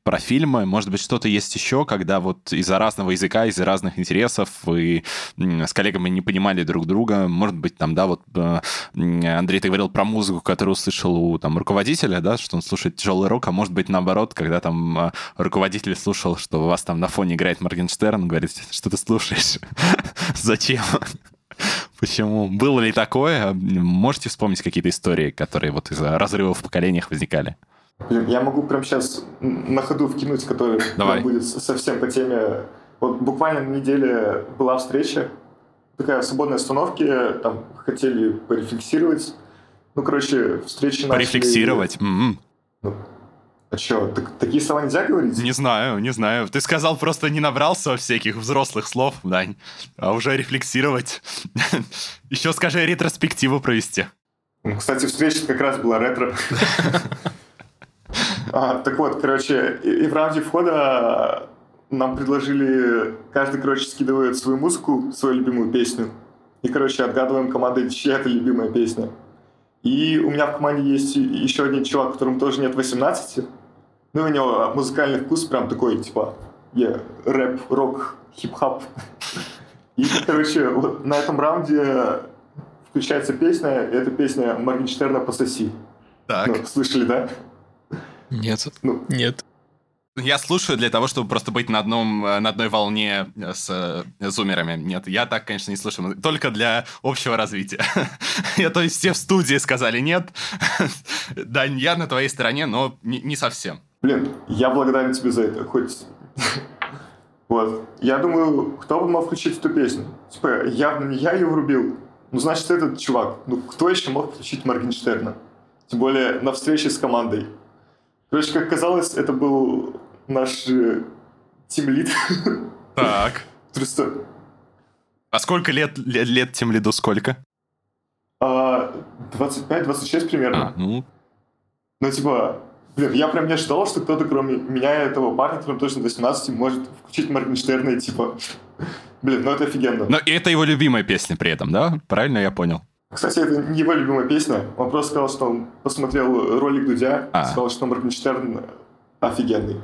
про 0.08 0.18
фильмы. 0.18 0.64
Может 0.64 0.88
быть, 0.88 1.02
что-то 1.02 1.28
есть 1.28 1.54
еще, 1.54 1.84
когда 1.84 2.18
вот 2.18 2.50
из-за 2.50 2.78
разного 2.78 3.10
языка, 3.10 3.44
из-за 3.44 3.66
разных 3.66 3.98
интересов 3.98 4.48
вы 4.64 5.04
с 5.36 5.74
коллегами 5.74 6.08
не 6.08 6.22
понимали 6.22 6.62
друг 6.62 6.86
друга. 6.86 7.28
Может 7.28 7.56
быть, 7.56 7.76
там, 7.76 7.94
да, 7.94 8.06
вот 8.06 8.22
э, 8.34 8.60
Андрей, 8.94 9.60
ты 9.60 9.68
говорил 9.68 9.90
про 9.90 10.06
музыку, 10.06 10.40
которую 10.40 10.72
услышал 10.72 11.14
у 11.14 11.38
там 11.38 11.58
руководителя, 11.58 12.22
да, 12.22 12.38
что 12.38 12.56
он 12.56 12.62
слушает 12.62 12.96
тяжелый 12.96 13.28
рок, 13.28 13.48
а 13.48 13.52
может 13.52 13.74
быть, 13.74 13.90
наоборот, 13.90 14.32
когда 14.32 14.60
там 14.60 14.98
э, 14.98 15.12
руководитель 15.36 15.94
слушал, 15.94 16.38
что 16.38 16.64
у 16.64 16.68
вас 16.68 16.82
там 16.84 17.00
на 17.00 17.08
фоне 17.08 17.34
играет 17.34 17.60
Моргенштерн, 17.60 18.26
говорит, 18.26 18.50
что 18.70 18.88
ты 18.88 18.96
слушаешь? 18.96 19.58
Зачем? 20.34 20.84
Почему? 22.00 22.48
Было 22.48 22.80
ли 22.80 22.92
такое? 22.92 23.52
Можете 23.52 24.30
вспомнить 24.30 24.62
какие-то 24.62 24.88
истории, 24.88 25.32
которые 25.32 25.70
вот 25.70 25.90
из-за 25.90 26.18
разрывов 26.18 26.60
в 26.60 26.62
поколениях 26.62 27.10
возникали? 27.10 27.58
Я 28.10 28.40
могу 28.40 28.62
прямо 28.62 28.84
сейчас 28.84 29.24
на 29.40 29.82
ходу 29.82 30.08
вкинуть, 30.08 30.44
который 30.44 30.80
Давай. 30.96 31.20
будет 31.20 31.44
совсем 31.44 31.98
по 31.98 32.06
теме. 32.06 32.62
Вот 33.00 33.20
буквально 33.20 33.60
на 33.60 33.76
неделе 33.76 34.44
была 34.56 34.78
встреча, 34.78 35.28
такая 35.96 36.22
в 36.22 36.24
свободной 36.24 36.56
остановке, 36.56 37.32
там 37.42 37.64
хотели 37.84 38.30
порефлексировать. 38.32 39.34
Ну, 39.94 40.02
короче, 40.02 40.62
Порефлексировать? 41.08 42.00
Начали... 42.00 42.30
Mm-hmm. 42.30 42.36
Ну, 42.82 42.94
а 43.70 43.76
что, 43.76 44.06
так, 44.08 44.30
такие 44.38 44.62
слова 44.62 44.82
нельзя 44.82 45.04
говорить? 45.04 45.36
Не 45.38 45.52
знаю, 45.52 45.98
не 45.98 46.10
знаю. 46.10 46.48
Ты 46.48 46.60
сказал, 46.60 46.96
просто 46.96 47.28
не 47.28 47.40
набрался 47.40 47.96
всяких 47.96 48.36
взрослых 48.36 48.86
слов, 48.86 49.16
Дань, 49.24 49.56
а 49.96 50.12
уже 50.12 50.36
рефлексировать. 50.36 51.20
Еще 52.30 52.52
скажи 52.52 52.86
ретроспективу 52.86 53.60
провести. 53.60 54.06
Ну, 54.64 54.76
кстати, 54.76 55.06
встреча 55.06 55.46
как 55.46 55.60
раз 55.60 55.78
была 55.78 55.98
ретро. 55.98 56.34
А, 58.52 58.78
так 58.78 58.98
вот, 58.98 59.20
короче, 59.20 59.78
и, 59.82 60.04
и 60.04 60.06
в 60.06 60.14
рамках 60.14 60.44
входа 60.44 61.48
нам 61.90 62.16
предложили, 62.16 63.14
каждый, 63.32 63.60
короче, 63.60 63.84
скидывает 63.84 64.36
свою 64.36 64.58
музыку, 64.58 65.12
свою 65.12 65.36
любимую 65.36 65.70
песню. 65.70 66.10
И, 66.62 66.68
короче, 66.68 67.04
отгадываем 67.04 67.50
командой, 67.50 67.88
чья 67.90 68.18
это 68.18 68.28
любимая 68.28 68.70
песня. 68.70 69.10
И 69.82 70.18
у 70.18 70.30
меня 70.30 70.46
в 70.46 70.56
команде 70.56 70.82
есть 70.82 71.14
еще 71.16 71.64
один 71.64 71.84
чувак, 71.84 72.14
которому 72.14 72.40
тоже 72.40 72.60
нет 72.60 72.74
18. 72.74 73.44
Ну, 74.12 74.22
у 74.22 74.28
него 74.28 74.72
музыкальный 74.74 75.20
вкус 75.20 75.44
прям 75.44 75.68
такой, 75.68 75.98
типа, 75.98 76.34
yeah, 76.74 77.00
рэп, 77.24 77.60
рок, 77.70 78.16
хип-хап. 78.34 78.82
И, 79.96 80.04
короче, 80.26 80.68
вот 80.68 81.04
на 81.04 81.14
этом 81.14 81.38
раунде 81.38 82.20
включается 82.90 83.32
песня, 83.32 83.84
и 83.84 83.94
эта 83.94 84.10
песня 84.10 84.54
Моргенштерна 84.54 85.20
«Пососи». 85.20 85.70
Так. 86.26 86.48
Ну, 86.48 86.54
слышали, 86.66 87.04
да? 87.04 87.28
Нет. 88.30 88.66
Ну, 88.82 89.04
нет. 89.08 89.44
Я 90.20 90.38
слушаю 90.38 90.76
для 90.76 90.90
того, 90.90 91.06
чтобы 91.06 91.28
просто 91.28 91.50
быть 91.50 91.68
на, 91.68 91.78
одном, 91.78 92.24
э, 92.24 92.40
на 92.40 92.48
одной 92.48 92.68
волне 92.68 93.26
э, 93.36 93.52
с 93.54 93.68
э, 93.70 94.30
зумерами. 94.30 94.76
Нет, 94.76 95.06
я 95.06 95.26
так, 95.26 95.44
конечно, 95.44 95.70
не 95.70 95.76
слушаю. 95.76 96.16
Только 96.20 96.50
для 96.50 96.86
общего 97.02 97.36
развития. 97.36 97.80
я, 98.56 98.70
то 98.70 98.82
есть, 98.82 98.96
все 98.96 99.12
в 99.12 99.16
студии 99.16 99.56
сказали 99.58 100.00
нет. 100.00 100.28
да, 101.36 101.64
я 101.64 101.96
на 101.96 102.06
твоей 102.06 102.28
стороне, 102.28 102.66
но 102.66 102.98
не, 103.02 103.20
не 103.20 103.36
совсем. 103.36 103.80
Блин, 104.02 104.28
я 104.48 104.70
благодарен 104.70 105.12
тебе 105.12 105.30
за 105.30 105.42
это. 105.42 105.64
Хоть... 105.64 106.06
вот. 107.48 107.88
Я 108.00 108.18
думаю, 108.18 108.76
кто 108.80 109.00
бы 109.00 109.08
мог 109.08 109.26
включить 109.26 109.58
эту 109.58 109.70
песню? 109.70 110.06
Типа, 110.30 110.66
явно 110.66 111.10
не 111.10 111.18
я 111.18 111.32
ее 111.32 111.46
врубил. 111.46 111.96
Ну, 112.32 112.40
значит, 112.40 112.70
этот 112.70 112.98
чувак. 112.98 113.38
Ну, 113.46 113.58
кто 113.62 113.88
еще 113.88 114.10
мог 114.10 114.34
включить 114.34 114.64
Моргенштерна? 114.64 115.36
Тем 115.86 116.00
более 116.00 116.40
на 116.40 116.52
встрече 116.52 116.90
с 116.90 116.98
командой. 116.98 117.46
Короче, 118.30 118.52
как 118.52 118.68
казалось, 118.68 119.14
это 119.14 119.32
был 119.32 120.00
наш 120.26 120.68
э, 120.68 121.02
тимлид. 121.68 122.10
Так. 122.94 123.44
Просто... 123.74 124.24
А 125.30 125.38
сколько 125.38 125.72
лет, 125.72 125.98
лет, 125.98 126.26
лет 126.28 126.52
тимлиду 126.52 126.92
сколько? 126.92 127.42
А, 128.40 128.94
25-26 129.32 130.28
примерно. 130.28 130.68
А, 130.68 130.74
ну... 130.76 131.04
Ну, 132.00 132.10
типа, 132.10 132.62
Блин, 132.98 133.12
я 133.12 133.28
прям 133.28 133.46
не 133.46 133.52
ожидал, 133.52 133.86
что 133.86 134.00
кто-то, 134.00 134.24
кроме 134.24 134.56
меня 134.56 135.04
и 135.04 135.06
этого 135.06 135.32
парня, 135.36 135.58
которому 135.58 135.78
точно 135.78 135.98
до 135.98 136.08
18, 136.08 136.48
может 136.48 136.88
включить 137.00 137.30
Моргенштерна 137.30 137.90
и 137.90 138.00
типа... 138.00 138.36
Блин, 139.22 139.42
ну 139.44 139.52
это 139.52 139.64
офигенно. 139.64 140.06
Но 140.08 140.18
и 140.18 140.32
это 140.32 140.50
его 140.50 140.64
любимая 140.64 141.04
песня 141.04 141.36
при 141.36 141.52
этом, 141.52 141.70
да? 141.70 142.00
Правильно 142.08 142.38
я 142.38 142.50
понял? 142.50 142.82
Кстати, 143.12 143.38
это 143.38 143.62
не 143.62 143.80
его 143.80 143.94
любимая 143.94 144.26
песня. 144.28 144.66
Он 144.76 144.90
просто 144.90 145.12
сказал, 145.12 145.28
что 145.28 145.46
он 145.46 145.66
посмотрел 145.82 146.58
ролик 146.58 146.86
Дудя, 146.86 147.28
А. 147.32 147.46
сказал, 147.46 147.70
что 147.70 147.86
Моргенштерн 147.86 148.60
офигенный, 149.20 149.80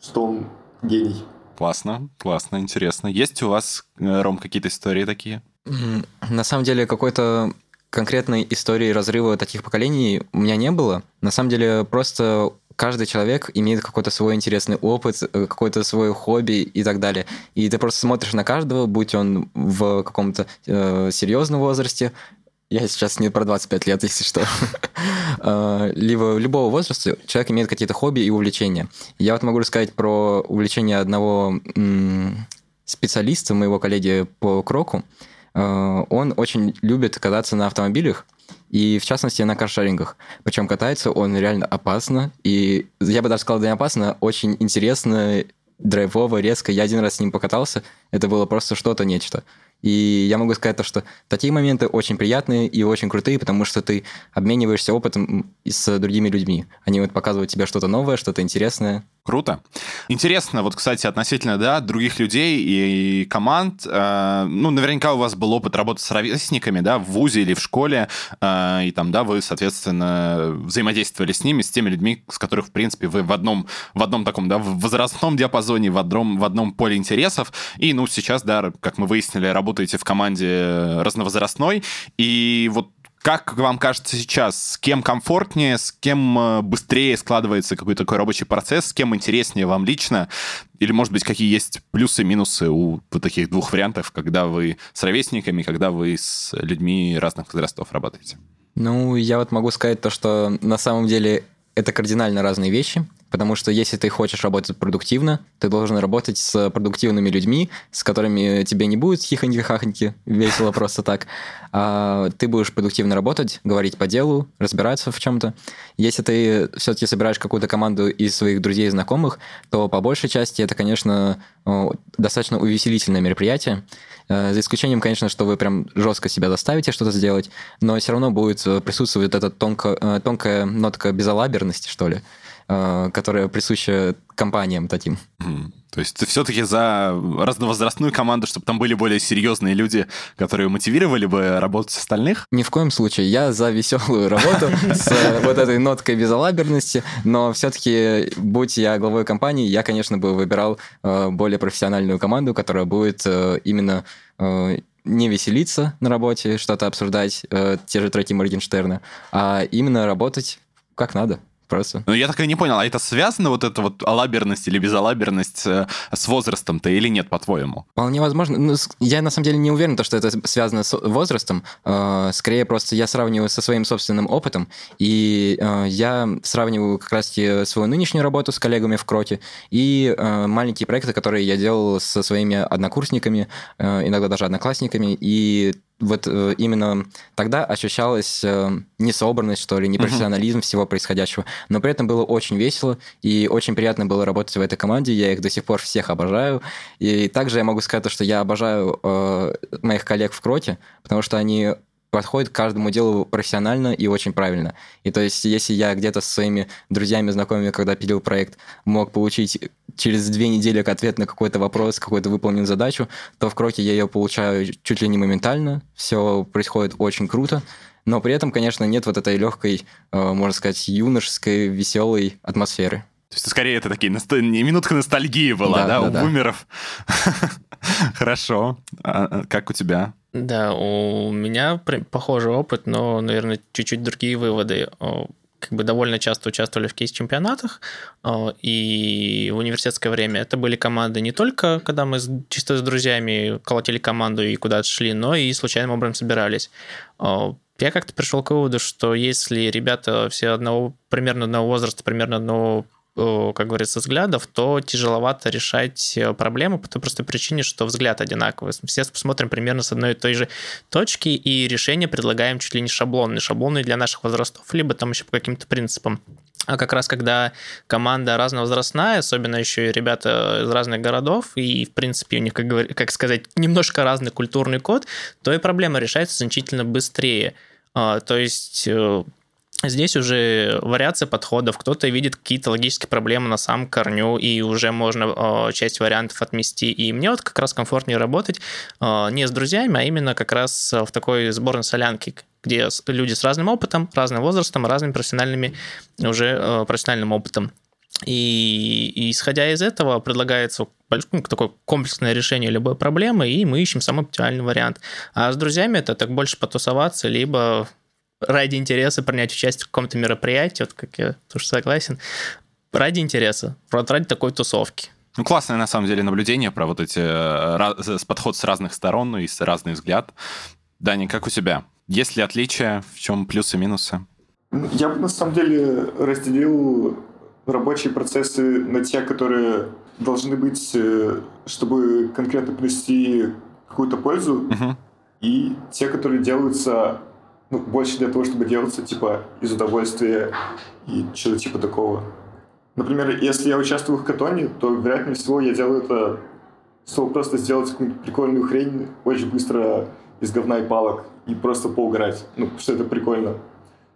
что 0.00 0.24
он 0.24 0.46
гений. 0.82 1.24
Классно, 1.58 2.08
классно, 2.18 2.58
интересно. 2.58 3.08
Есть 3.08 3.42
у 3.42 3.48
вас, 3.48 3.84
э, 3.98 4.22
Ром, 4.22 4.38
какие-то 4.38 4.68
истории 4.68 5.04
такие? 5.04 5.42
На 6.30 6.44
самом 6.44 6.64
деле, 6.64 6.86
какой-то 6.86 7.52
конкретной 7.90 8.46
истории 8.48 8.90
разрыва 8.92 9.36
таких 9.36 9.62
поколений 9.62 10.22
у 10.32 10.38
меня 10.38 10.56
не 10.56 10.70
было. 10.70 11.02
На 11.20 11.30
самом 11.30 11.50
деле, 11.50 11.84
просто 11.84 12.52
каждый 12.76 13.04
человек 13.06 13.50
имеет 13.52 13.82
какой-то 13.82 14.10
свой 14.10 14.34
интересный 14.34 14.76
опыт, 14.76 15.22
э, 15.22 15.46
какое-то 15.46 15.84
свое 15.84 16.14
хобби 16.14 16.62
и 16.62 16.82
так 16.82 16.98
далее. 16.98 17.26
И 17.54 17.68
ты 17.68 17.76
просто 17.76 18.00
смотришь 18.00 18.32
на 18.32 18.42
каждого, 18.42 18.86
будь 18.86 19.14
он 19.14 19.50
в 19.52 20.02
каком-то 20.02 20.46
э, 20.66 21.10
серьезном 21.12 21.60
возрасте, 21.60 22.12
я 22.70 22.86
сейчас 22.86 23.18
не 23.18 23.30
про 23.30 23.44
25 23.44 23.86
лет, 23.86 24.02
если 24.04 24.24
что. 24.24 24.46
Э, 25.42 25.92
Либо 25.94 26.36
любого 26.36 26.70
возраста 26.70 27.16
человек 27.26 27.50
имеет 27.50 27.68
какие-то 27.68 27.94
хобби 27.94 28.20
и 28.20 28.30
увлечения. 28.30 28.88
Я 29.18 29.32
вот 29.32 29.42
могу 29.42 29.58
рассказать 29.58 29.92
про 29.92 30.40
увлечение 30.40 30.98
одного 30.98 31.60
специалиста, 32.84 33.54
моего 33.54 33.78
коллеги 33.78 34.26
по 34.38 34.62
кроку. 34.62 35.02
Э, 35.54 36.04
Он 36.08 36.32
очень 36.36 36.74
любит 36.80 37.18
кататься 37.18 37.56
на 37.56 37.66
автомобилях, 37.66 38.24
и 38.70 38.98
в 39.00 39.04
частности 39.04 39.42
на 39.42 39.56
каршерингах. 39.56 40.16
Причем 40.44 40.68
катается 40.68 41.10
он 41.10 41.36
реально 41.36 41.66
опасно, 41.66 42.30
и 42.44 42.86
я 43.00 43.20
бы 43.22 43.28
даже 43.28 43.42
сказал, 43.42 43.60
да 43.60 43.66
не 43.66 43.72
опасно, 43.72 44.16
очень 44.20 44.56
интересно, 44.60 45.44
драйвово, 45.78 46.38
резко. 46.38 46.70
Я 46.70 46.84
один 46.84 47.00
раз 47.00 47.14
с 47.14 47.20
ним 47.20 47.32
покатался, 47.32 47.82
это 48.10 48.28
было 48.28 48.46
просто 48.46 48.74
что-то 48.74 49.04
нечто. 49.04 49.42
И 49.82 50.26
я 50.28 50.38
могу 50.38 50.54
сказать 50.54 50.76
то, 50.76 50.82
что 50.82 51.04
такие 51.28 51.52
моменты 51.52 51.86
очень 51.86 52.16
приятные 52.16 52.66
и 52.66 52.82
очень 52.82 53.08
крутые, 53.08 53.38
потому 53.38 53.64
что 53.64 53.82
ты 53.82 54.04
обмениваешься 54.32 54.92
опытом 54.92 55.50
с 55.64 55.98
другими 55.98 56.28
людьми. 56.28 56.66
Они 56.84 57.00
вот 57.00 57.12
показывают 57.12 57.50
тебе 57.50 57.66
что-то 57.66 57.86
новое, 57.86 58.16
что-то 58.16 58.42
интересное. 58.42 59.04
Круто. 59.22 59.60
Интересно, 60.08 60.62
вот, 60.62 60.74
кстати, 60.74 61.06
относительно, 61.06 61.58
да, 61.58 61.80
других 61.80 62.18
людей 62.18 62.58
и 62.58 63.24
команд, 63.26 63.86
э, 63.86 64.46
ну, 64.48 64.70
наверняка 64.70 65.12
у 65.12 65.18
вас 65.18 65.34
был 65.34 65.52
опыт 65.52 65.76
работы 65.76 66.00
с 66.00 66.10
ровесниками, 66.10 66.80
да, 66.80 66.98
в 66.98 67.04
ВУЗе 67.04 67.42
или 67.42 67.52
в 67.52 67.60
школе, 67.60 68.08
э, 68.40 68.86
и 68.86 68.90
там, 68.92 69.12
да, 69.12 69.22
вы, 69.22 69.42
соответственно, 69.42 70.52
взаимодействовали 70.64 71.32
с 71.32 71.44
ними, 71.44 71.60
с 71.60 71.70
теми 71.70 71.90
людьми, 71.90 72.24
с 72.30 72.38
которых, 72.38 72.68
в 72.68 72.72
принципе, 72.72 73.08
вы 73.08 73.22
в 73.22 73.30
одном, 73.30 73.66
в 73.94 74.02
одном 74.02 74.24
таком, 74.24 74.48
да, 74.48 74.56
в 74.56 74.80
возрастном 74.80 75.36
диапазоне, 75.36 75.90
в 75.90 75.98
одном, 75.98 76.38
в 76.38 76.44
одном 76.44 76.72
поле 76.72 76.96
интересов, 76.96 77.52
и, 77.76 77.92
ну, 77.92 78.06
сейчас, 78.06 78.42
да, 78.42 78.72
как 78.80 78.96
мы 78.96 79.06
выяснили, 79.06 79.46
работаете 79.70 79.98
в 79.98 80.04
команде 80.04 81.00
разновозрастной, 81.02 81.84
и 82.18 82.68
вот 82.72 82.90
как 83.22 83.56
вам 83.56 83.78
кажется 83.78 84.16
сейчас, 84.16 84.72
с 84.72 84.78
кем 84.78 85.02
комфортнее, 85.02 85.76
с 85.78 85.92
кем 85.92 86.38
э, 86.38 86.62
быстрее 86.62 87.16
складывается 87.18 87.76
какой-то 87.76 88.04
такой 88.04 88.16
рабочий 88.16 88.46
процесс, 88.46 88.86
с 88.86 88.92
кем 88.94 89.14
интереснее 89.14 89.66
вам 89.66 89.84
лично? 89.84 90.28
Или, 90.78 90.90
может 90.92 91.12
быть, 91.12 91.22
какие 91.22 91.52
есть 91.52 91.82
плюсы 91.90 92.24
минусы 92.24 92.70
у 92.70 93.00
вот 93.10 93.22
таких 93.22 93.50
двух 93.50 93.72
вариантов, 93.72 94.10
когда 94.10 94.46
вы 94.46 94.78
с 94.94 95.02
ровесниками, 95.02 95.62
когда 95.62 95.90
вы 95.90 96.16
с 96.16 96.50
людьми 96.54 97.18
разных 97.20 97.52
возрастов 97.52 97.92
работаете? 97.92 98.38
Ну, 98.74 99.14
я 99.16 99.38
вот 99.38 99.52
могу 99.52 99.70
сказать 99.70 100.00
то, 100.00 100.08
что 100.08 100.56
на 100.62 100.78
самом 100.78 101.06
деле 101.06 101.44
это 101.74 101.92
кардинально 101.92 102.42
разные 102.42 102.70
вещи, 102.70 103.06
потому 103.30 103.54
что 103.54 103.70
если 103.70 103.96
ты 103.96 104.08
хочешь 104.08 104.42
работать 104.42 104.76
продуктивно, 104.76 105.40
ты 105.58 105.68
должен 105.68 105.98
работать 105.98 106.38
с 106.38 106.70
продуктивными 106.70 107.30
людьми, 107.30 107.70
с 107.90 108.02
которыми 108.04 108.64
тебе 108.64 108.86
не 108.86 108.96
будет 108.96 109.20
хихоньки-хахоньки, 109.22 110.14
весело 110.26 110.72
просто 110.72 111.02
так, 111.02 111.26
а 111.72 112.30
ты 112.36 112.48
будешь 112.48 112.72
продуктивно 112.72 113.14
работать, 113.14 113.60
говорить 113.64 113.96
по 113.96 114.06
делу, 114.06 114.48
разбираться 114.58 115.12
в 115.12 115.18
чем-то. 115.20 115.54
Если 115.96 116.22
ты 116.22 116.68
все-таки 116.76 117.06
собираешь 117.06 117.38
какую-то 117.38 117.68
команду 117.68 118.08
из 118.08 118.34
своих 118.34 118.60
друзей 118.60 118.88
и 118.88 118.90
знакомых, 118.90 119.38
то 119.70 119.88
по 119.88 120.00
большей 120.00 120.28
части 120.28 120.62
это, 120.62 120.74
конечно, 120.74 121.42
достаточно 122.18 122.58
увеселительное 122.58 123.20
мероприятие, 123.20 123.84
Э, 124.30 124.54
За 124.54 124.60
исключением, 124.60 125.00
конечно, 125.00 125.28
что 125.28 125.44
вы 125.44 125.56
прям 125.56 125.88
жестко 125.94 126.28
себя 126.28 126.48
заставите 126.48 126.92
что-то 126.92 127.10
сделать, 127.10 127.50
но 127.80 127.98
все 127.98 128.12
равно 128.12 128.30
будет 128.30 128.64
э, 128.64 128.80
присутствовать 128.80 129.34
эта 129.34 129.50
тонко, 129.50 129.98
э, 130.00 130.20
тонкая 130.22 130.64
нотка 130.64 131.12
безалаберности, 131.12 131.88
что 131.88 132.08
ли, 132.08 132.22
которая 133.12 133.48
присуща 133.48 134.14
компаниям 134.36 134.86
таким. 134.86 135.18
Мгм. 135.38 135.72
То 135.90 135.98
есть 135.98 136.16
ты 136.16 136.26
все-таки 136.26 136.62
за 136.62 137.12
разновозрастную 137.38 138.12
команду, 138.12 138.46
чтобы 138.46 138.64
там 138.64 138.78
были 138.78 138.94
более 138.94 139.18
серьезные 139.18 139.74
люди, 139.74 140.06
которые 140.36 140.68
мотивировали 140.68 141.26
бы 141.26 141.58
работать 141.58 141.92
с 141.92 141.98
остальных? 141.98 142.46
Ни 142.52 142.62
в 142.62 142.70
коем 142.70 142.90
случае. 142.90 143.30
Я 143.30 143.52
за 143.52 143.70
веселую 143.70 144.28
работу 144.28 144.70
с 144.94 145.08
э, 145.08 145.40
вот 145.42 145.58
этой 145.58 145.78
ноткой 145.78 146.14
безалаберности, 146.14 147.02
но 147.24 147.52
все-таки, 147.52 148.32
будь 148.36 148.76
я 148.76 148.98
главой 148.98 149.24
компании, 149.24 149.66
я, 149.66 149.82
конечно, 149.82 150.16
бы 150.16 150.34
выбирал 150.34 150.78
э, 151.02 151.28
более 151.30 151.58
профессиональную 151.58 152.18
команду, 152.20 152.54
которая 152.54 152.84
будет 152.84 153.22
э, 153.26 153.58
именно 153.64 154.04
э, 154.38 154.78
не 155.04 155.28
веселиться 155.28 155.96
на 155.98 156.08
работе, 156.08 156.56
что-то 156.56 156.86
обсуждать, 156.86 157.44
э, 157.50 157.78
те 157.86 158.00
же 158.00 158.10
треки 158.10 158.32
Моргенштерна, 158.32 159.00
а 159.32 159.62
именно 159.62 160.06
работать 160.06 160.60
как 160.94 161.14
надо. 161.14 161.40
Просто. 161.70 162.02
Ну, 162.06 162.12
я 162.12 162.26
так 162.26 162.40
и 162.40 162.46
не 162.48 162.56
понял, 162.56 162.78
а 162.78 162.84
это 162.84 162.98
связано, 162.98 163.48
вот 163.50 163.62
эта 163.62 163.80
вот 163.80 164.02
алаберность 164.02 164.66
или 164.66 164.78
безалаберность 164.78 165.66
э, 165.66 165.86
с 166.12 166.26
возрастом-то 166.26 166.90
или 166.90 167.06
нет, 167.06 167.28
по-твоему? 167.28 167.86
Вполне 167.92 168.20
возможно. 168.20 168.58
Ну, 168.58 168.74
я 168.98 169.22
на 169.22 169.30
самом 169.30 169.44
деле 169.44 169.56
не 169.56 169.70
уверен, 169.70 169.96
то, 169.96 170.02
что 170.02 170.16
это 170.16 170.30
связано 170.48 170.82
с 170.82 170.98
возрастом. 170.98 171.62
Э, 171.84 172.30
Скорее 172.32 172.64
просто 172.64 172.96
я 172.96 173.06
сравниваю 173.06 173.48
со 173.48 173.62
своим 173.62 173.84
собственным 173.84 174.28
опытом, 174.28 174.68
и 174.98 175.56
э, 175.60 175.84
я 175.88 176.28
сравниваю 176.42 176.98
как 176.98 177.12
раз 177.12 177.28
свою 177.30 177.86
нынешнюю 177.86 178.24
работу 178.24 178.50
с 178.50 178.58
коллегами 178.58 178.96
в 178.96 179.04
Кроте 179.04 179.38
и 179.70 180.14
маленькие 180.18 180.88
проекты, 180.88 181.12
которые 181.12 181.46
я 181.46 181.56
делал 181.56 182.00
со 182.00 182.24
своими 182.24 182.56
однокурсниками, 182.56 183.46
иногда 183.78 184.26
даже 184.26 184.44
одноклассниками, 184.44 185.16
и 185.20 185.74
вот 186.00 186.26
э, 186.26 186.54
именно 186.56 187.04
тогда 187.34 187.64
ощущалась 187.64 188.42
э, 188.42 188.70
несобранность, 188.98 189.62
что 189.62 189.78
ли, 189.78 189.88
непрофессионализм 189.88 190.60
всего 190.62 190.86
происходящего. 190.86 191.44
Но 191.68 191.80
при 191.80 191.90
этом 191.90 192.06
было 192.06 192.24
очень 192.24 192.56
весело, 192.56 192.98
и 193.22 193.48
очень 193.50 193.74
приятно 193.74 194.06
было 194.06 194.24
работать 194.24 194.56
в 194.56 194.60
этой 194.60 194.76
команде. 194.76 195.12
Я 195.12 195.32
их 195.32 195.40
до 195.40 195.50
сих 195.50 195.64
пор 195.64 195.80
всех 195.80 196.10
обожаю. 196.10 196.62
И 196.98 197.28
также 197.28 197.58
я 197.58 197.64
могу 197.64 197.80
сказать, 197.80 198.04
то, 198.04 198.10
что 198.10 198.24
я 198.24 198.40
обожаю 198.40 198.98
э, 199.02 199.54
моих 199.82 200.04
коллег 200.04 200.32
в 200.32 200.40
Кроте, 200.40 200.78
потому 201.02 201.22
что 201.22 201.36
они 201.36 201.74
подходят 202.10 202.50
к 202.50 202.52
каждому 202.52 202.90
делу 202.90 203.24
профессионально 203.24 203.92
и 203.92 204.06
очень 204.06 204.32
правильно. 204.32 204.74
И 205.04 205.10
то 205.10 205.20
есть, 205.20 205.44
если 205.44 205.72
я 205.72 205.94
где-то 205.94 206.20
со 206.20 206.30
своими 206.30 206.68
друзьями, 206.88 207.30
знакомыми, 207.30 207.70
когда 207.70 207.94
пилил 207.94 208.20
проект, 208.20 208.58
мог 208.84 209.12
получить 209.12 209.58
через 209.96 210.28
две 210.28 210.48
недели 210.48 210.80
ответ 210.80 211.18
на 211.18 211.26
какой-то 211.26 211.58
вопрос, 211.58 211.98
какую-то 211.98 212.30
выполненную 212.30 212.66
задачу, 212.66 213.08
то 213.38 213.48
в 213.48 213.54
Кроке 213.54 213.82
я 213.82 213.92
ее 213.92 214.08
получаю 214.08 214.72
чуть 214.82 215.02
ли 215.02 215.08
не 215.08 215.18
моментально. 215.18 215.82
Все 215.94 216.44
происходит 216.44 216.94
очень 216.98 217.28
круто. 217.28 217.62
Но 218.06 218.20
при 218.20 218.32
этом, 218.32 218.50
конечно, 218.50 218.84
нет 218.84 219.06
вот 219.06 219.18
этой 219.18 219.36
легкой, 219.36 219.84
э, 220.10 220.32
можно 220.32 220.54
сказать, 220.54 220.88
юношеской, 220.88 221.68
веселой 221.68 222.38
атмосферы. 222.42 223.04
То 223.28 223.36
есть, 223.36 223.48
скорее, 223.48 223.76
это 223.76 223.88
такие 223.88 224.10
не 224.10 224.62
минутка 224.64 224.94
ностальгии 224.94 225.52
была, 225.52 225.78
Да, 225.78 225.86
да, 225.86 226.00
да, 226.00 226.08
у 226.08 226.10
да. 226.10 226.24
бумеров? 226.24 226.66
Хорошо. 228.14 228.78
А, 229.04 229.24
а 229.26 229.44
Как 229.46 229.70
у 229.70 229.72
тебя? 229.72 230.14
Да, 230.32 230.74
у 230.74 231.32
меня 231.32 231.80
похожий 232.10 232.52
опыт, 232.52 232.86
но, 232.86 233.20
наверное, 233.20 233.58
чуть-чуть 233.72 234.02
другие 234.02 234.36
выводы. 234.36 234.88
Как 235.58 235.72
бы 235.72 235.84
довольно 235.84 236.18
часто 236.18 236.48
участвовали 236.48 236.88
в 236.88 236.94
кейс-чемпионатах, 236.94 237.80
и 238.62 239.50
в 239.52 239.56
университетское 239.58 240.10
время 240.10 240.40
это 240.40 240.56
были 240.56 240.76
команды 240.76 241.20
не 241.20 241.32
только, 241.32 241.80
когда 241.80 242.06
мы 242.06 242.18
чисто 242.48 242.78
с 242.78 242.82
друзьями 242.82 243.60
колотили 243.62 243.98
команду 243.98 244.42
и 244.42 244.56
куда-то 244.56 244.88
шли, 244.88 245.12
но 245.12 245.34
и 245.34 245.52
случайным 245.52 245.90
образом 245.90 246.14
собирались. 246.14 246.70
Я 247.18 247.90
как-то 247.90 248.14
пришел 248.14 248.42
к 248.42 248.52
выводу, 248.52 248.78
что 248.78 249.14
если 249.14 249.62
ребята 249.62 250.28
все 250.30 250.50
одного, 250.50 250.94
примерно 251.10 251.44
одного 251.44 251.66
возраста, 251.66 252.04
примерно 252.04 252.36
одного 252.36 252.86
как 253.54 253.66
говорится, 253.66 254.00
взглядов, 254.00 254.46
то 254.46 254.80
тяжеловато 254.80 255.50
решать 255.50 256.16
э, 256.16 256.32
проблему 256.32 256.78
по 256.78 256.88
той 256.88 257.00
простой 257.00 257.26
причине, 257.26 257.62
что 257.62 257.86
взгляд 257.86 258.20
одинаковый. 258.20 258.72
Все 258.84 259.04
смотрим 259.04 259.48
примерно 259.48 259.82
с 259.82 259.92
одной 259.92 260.12
и 260.12 260.14
той 260.14 260.34
же 260.34 260.48
точки, 260.88 261.28
и 261.28 261.68
решение 261.68 262.08
предлагаем 262.08 262.58
чуть 262.58 262.74
ли 262.74 262.80
не 262.80 262.88
шаблонные, 262.88 263.40
шаблонные 263.40 263.84
для 263.84 263.96
наших 263.96 264.24
возрастов, 264.24 264.72
либо 264.72 264.94
там 264.94 265.10
еще 265.10 265.24
по 265.24 265.32
каким-то 265.32 265.66
принципам. 265.66 266.20
А 266.66 266.76
как 266.76 266.92
раз 266.92 267.08
когда 267.08 267.52
команда 267.86 268.36
разновозрастная, 268.36 269.18
особенно 269.18 269.56
еще 269.56 269.88
и 269.88 269.92
ребята 269.92 270.60
из 270.62 270.70
разных 270.70 271.00
городов, 271.00 271.52
и, 271.56 271.84
в 271.84 271.92
принципе, 271.92 272.36
у 272.36 272.40
них, 272.40 272.52
как, 272.52 272.66
говор- 272.66 272.94
как 272.94 273.10
сказать, 273.10 273.44
немножко 273.56 274.04
разный 274.04 274.30
культурный 274.30 274.78
код, 274.78 275.06
то 275.42 275.52
и 275.52 275.58
проблема 275.58 275.98
решается 275.98 276.38
значительно 276.38 276.84
быстрее. 276.84 277.54
А, 277.94 278.20
То 278.20 278.36
есть 278.36 278.86
э, 278.86 279.24
Здесь 279.82 280.14
уже 280.14 280.78
вариация 280.82 281.26
подходов, 281.26 281.78
кто-то 281.78 282.06
видит 282.08 282.36
какие-то 282.36 282.70
логические 282.70 283.08
проблемы 283.08 283.48
на 283.48 283.56
самом 283.56 283.88
корню, 283.88 284.36
и 284.36 284.60
уже 284.60 284.92
можно 284.92 285.68
э, 285.68 285.72
часть 285.72 286.00
вариантов 286.00 286.42
отмести. 286.42 286.92
И 286.92 287.12
мне 287.14 287.30
вот 287.30 287.40
как 287.40 287.58
раз 287.58 287.72
комфортнее 287.72 288.18
работать 288.18 288.60
э, 289.00 289.28
не 289.30 289.48
с 289.48 289.50
друзьями, 289.50 289.98
а 289.98 290.02
именно 290.02 290.34
как 290.34 290.52
раз 290.52 290.92
в 290.92 291.10
такой 291.12 291.50
сборной 291.50 291.84
солянке, 291.84 292.34
где 292.62 292.88
люди 293.06 293.32
с 293.32 293.42
разным 293.42 293.68
опытом, 293.68 294.10
разным 294.12 294.42
возрастом, 294.42 294.84
разными 294.84 295.12
профессиональными 295.12 295.74
уже 296.18 296.58
э, 296.60 296.84
профессиональным 296.86 297.32
опытом. 297.32 297.72
И, 298.26 299.12
и 299.14 299.30
исходя 299.30 299.72
из 299.72 299.80
этого 299.80 300.20
предлагается 300.20 300.86
ну, 301.32 301.42
такое 301.42 301.70
комплексное 301.86 302.34
решение 302.34 302.70
любой 302.70 302.96
проблемы, 302.96 303.48
и 303.48 303.64
мы 303.64 303.80
ищем 303.80 304.02
самый 304.02 304.22
оптимальный 304.22 304.62
вариант. 304.62 305.00
А 305.32 305.50
с 305.50 305.56
друзьями 305.56 305.98
это 305.98 306.14
так 306.14 306.30
больше 306.30 306.58
потусоваться, 306.58 307.28
либо 307.28 307.88
ради 308.40 308.76
интереса 308.76 309.22
принять 309.22 309.52
участие 309.52 309.84
в 309.84 309.90
каком-то 309.90 310.18
мероприятии, 310.18 310.82
вот 310.82 310.92
как 310.92 311.18
я 311.18 311.36
тоже 311.48 311.66
согласен, 311.66 312.18
ради 312.92 313.20
интереса, 313.20 313.76
вот 313.90 314.10
ради 314.10 314.24
такой 314.24 314.52
тусовки. 314.52 315.10
Ну, 315.36 315.44
классное, 315.44 315.76
на 315.76 315.86
самом 315.86 316.08
деле, 316.08 316.22
наблюдение 316.22 316.70
про 316.70 316.86
вот 316.86 317.00
эти 317.00 317.20
э, 317.20 318.18
подход 318.26 318.56
с 318.56 318.64
разных 318.64 318.92
сторон 318.92 319.30
ну, 319.30 319.38
и 319.38 319.46
с 319.46 319.60
разный 319.60 319.92
взгляд. 319.92 320.32
Даня, 320.98 321.28
как 321.28 321.46
у 321.46 321.50
тебя? 321.50 321.84
Есть 322.08 322.36
ли 322.36 322.42
отличия? 322.42 323.04
В 323.14 323.18
чем 323.18 323.46
плюсы 323.46 323.76
и 323.76 323.80
минусы? 323.80 324.26
Я 324.92 325.08
бы, 325.08 325.20
на 325.20 325.28
самом 325.28 325.54
деле, 325.54 326.04
разделил 326.18 327.24
рабочие 327.66 328.12
процессы 328.12 328.84
на 328.84 329.04
те, 329.04 329.20
которые 329.20 329.88
должны 330.18 330.56
быть, 330.56 330.90
э, 330.94 331.40
чтобы 331.66 332.28
конкретно 332.34 332.74
принести 332.74 333.46
какую-то 333.88 334.16
пользу, 334.16 334.68
uh-huh. 334.68 334.96
и 335.40 335.76
те, 335.92 336.08
которые 336.08 336.42
делаются 336.42 337.20
ну, 337.70 337.78
больше 337.78 338.18
для 338.18 338.28
того, 338.28 338.44
чтобы 338.44 338.64
делаться 338.64 339.02
типа 339.02 339.44
из 339.60 339.72
удовольствия 339.72 340.52
и 341.06 341.24
что-то 341.34 341.58
типа 341.58 341.78
такого. 341.78 342.22
Например, 342.96 343.30
если 343.40 343.68
я 343.68 343.78
участвую 343.78 344.18
в 344.18 344.24
катоне, 344.24 344.68
то 344.68 344.92
вероятнее 344.94 345.34
всего 345.34 345.60
я 345.60 345.72
делаю 345.72 346.02
это 346.02 346.40
чтобы 347.06 347.32
просто 347.32 347.58
сделать 347.58 347.90
какую-нибудь 347.90 348.22
прикольную 348.22 348.68
хрень 348.68 349.08
очень 349.24 349.50
быстро 349.50 350.08
из 350.40 350.52
говна 350.52 350.78
и 350.78 350.86
палок 350.86 351.24
и 351.46 351.54
просто 351.54 351.88
поугарать. 351.88 352.46
Ну, 352.56 352.68
что 352.78 352.92
это 352.92 353.04
прикольно. 353.04 353.56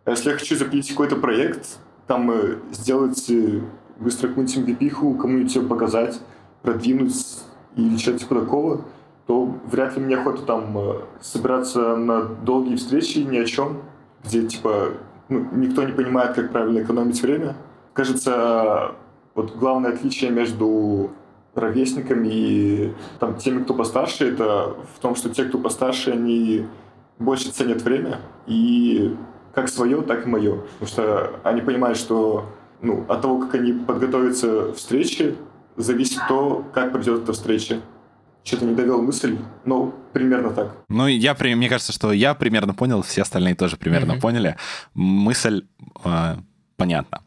А 0.04 0.10
если 0.10 0.30
я 0.30 0.36
хочу 0.36 0.56
запилить 0.56 0.88
какой-то 0.90 1.16
проект, 1.16 1.78
там 2.06 2.30
э, 2.30 2.58
сделать 2.72 3.28
э, 3.30 3.60
быстро 3.98 4.28
какую-нибудь 4.28 4.78
MVP, 4.80 5.18
кому-нибудь 5.18 5.54
ее 5.54 5.62
показать, 5.62 6.20
продвинуть 6.62 7.14
или 7.76 7.96
что-то 7.96 8.18
типа 8.20 8.40
такого, 8.40 8.84
то 9.26 9.54
вряд 9.66 9.96
ли 9.96 10.02
мне 10.02 10.16
охота 10.16 10.42
там 10.42 10.76
э, 10.76 11.00
собираться 11.20 11.96
на 11.96 12.22
долгие 12.22 12.76
встречи 12.76 13.18
ни 13.18 13.38
о 13.38 13.44
чем, 13.44 13.82
где 14.24 14.46
типа 14.46 14.90
ну, 15.28 15.46
никто 15.52 15.82
не 15.84 15.92
понимает, 15.92 16.34
как 16.34 16.52
правильно 16.52 16.82
экономить 16.82 17.22
время. 17.22 17.56
Кажется, 17.92 18.92
вот 19.34 19.56
главное 19.56 19.92
отличие 19.92 20.30
между 20.30 21.10
ровесниками 21.54 22.28
и 22.30 22.92
там, 23.20 23.36
теми, 23.36 23.62
кто 23.62 23.74
постарше, 23.74 24.28
это 24.28 24.76
в 24.94 25.00
том, 25.00 25.14
что 25.14 25.30
те, 25.30 25.44
кто 25.44 25.58
постарше, 25.58 26.10
они 26.10 26.66
больше 27.18 27.50
ценят 27.50 27.82
время 27.82 28.20
и 28.46 29.16
как 29.54 29.68
свое, 29.68 30.02
так 30.02 30.26
и 30.26 30.28
мое. 30.28 30.62
Потому 30.80 30.88
что 30.88 31.30
они 31.44 31.60
понимают, 31.60 31.96
что 31.96 32.46
ну, 32.82 33.04
от 33.08 33.22
того, 33.22 33.38
как 33.38 33.54
они 33.54 33.72
подготовятся 33.72 34.72
к 34.72 34.76
встрече, 34.76 35.36
зависит 35.76 36.20
то, 36.28 36.64
как 36.72 36.92
пройдет 36.92 37.22
эта 37.22 37.32
встреча. 37.32 37.80
Что-то 38.44 38.66
не 38.66 38.74
довел 38.74 39.00
мысль, 39.00 39.38
но 39.64 39.94
примерно 40.12 40.50
так. 40.50 40.76
Ну, 40.88 41.06
я, 41.06 41.34
мне 41.40 41.68
кажется, 41.68 41.92
что 41.92 42.12
я 42.12 42.34
примерно 42.34 42.74
понял, 42.74 43.02
все 43.02 43.22
остальные 43.22 43.54
тоже 43.54 43.76
примерно 43.76 44.12
mm-hmm. 44.12 44.20
поняли. 44.20 44.56
Мысль 44.92 45.64
э, 46.04 46.36
понятна. 46.76 47.22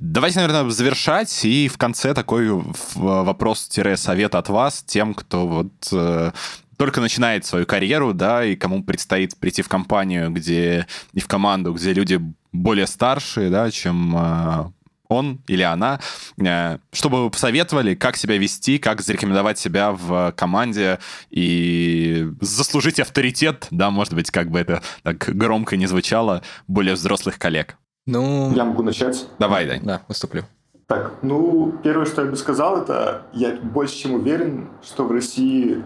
Давайте, 0.00 0.40
наверное, 0.40 0.68
завершать, 0.70 1.44
и 1.44 1.68
в 1.68 1.78
конце 1.78 2.12
такой 2.12 2.50
вопрос-совет 2.94 4.34
от 4.34 4.48
вас 4.48 4.82
тем, 4.82 5.14
кто 5.14 5.46
вот 5.46 5.72
э, 5.92 6.32
только 6.76 7.00
начинает 7.00 7.44
свою 7.44 7.66
карьеру, 7.66 8.12
да, 8.12 8.44
и 8.44 8.56
кому 8.56 8.82
предстоит 8.82 9.36
прийти 9.36 9.62
в 9.62 9.68
компанию, 9.68 10.30
где 10.30 10.86
и 11.12 11.20
в 11.20 11.26
команду, 11.28 11.72
где 11.72 11.92
люди 11.92 12.20
более 12.52 12.86
старшие, 12.86 13.50
да, 13.50 13.70
чем 13.70 14.16
э, 14.16 14.72
он 15.08 15.40
или 15.46 15.62
она, 15.62 16.00
э, 16.38 16.78
чтобы 16.92 17.24
вы 17.24 17.30
посоветовали, 17.30 17.94
как 17.94 18.16
себя 18.16 18.36
вести, 18.38 18.78
как 18.78 19.00
зарекомендовать 19.00 19.58
себя 19.58 19.92
в 19.92 20.32
команде 20.36 20.98
и 21.30 22.28
заслужить 22.40 23.00
авторитет, 23.00 23.66
да, 23.70 23.90
может 23.90 24.14
быть, 24.14 24.30
как 24.30 24.50
бы 24.50 24.58
это 24.58 24.82
так 25.02 25.18
громко 25.18 25.76
не 25.76 25.86
звучало, 25.86 26.42
более 26.66 26.94
взрослых 26.94 27.38
коллег. 27.38 27.76
Ну... 28.06 28.52
Я 28.54 28.64
могу 28.64 28.82
начать? 28.82 29.26
Давай, 29.38 29.66
Дань. 29.66 29.82
Да, 29.82 30.02
выступлю. 30.08 30.44
Так, 30.86 31.16
ну, 31.20 31.74
первое, 31.82 32.06
что 32.06 32.24
я 32.24 32.30
бы 32.30 32.36
сказал, 32.36 32.80
это 32.80 33.26
я 33.34 33.56
больше 33.56 33.94
чем 33.94 34.14
уверен, 34.14 34.68
что 34.82 35.04
в 35.04 35.12
России 35.12 35.84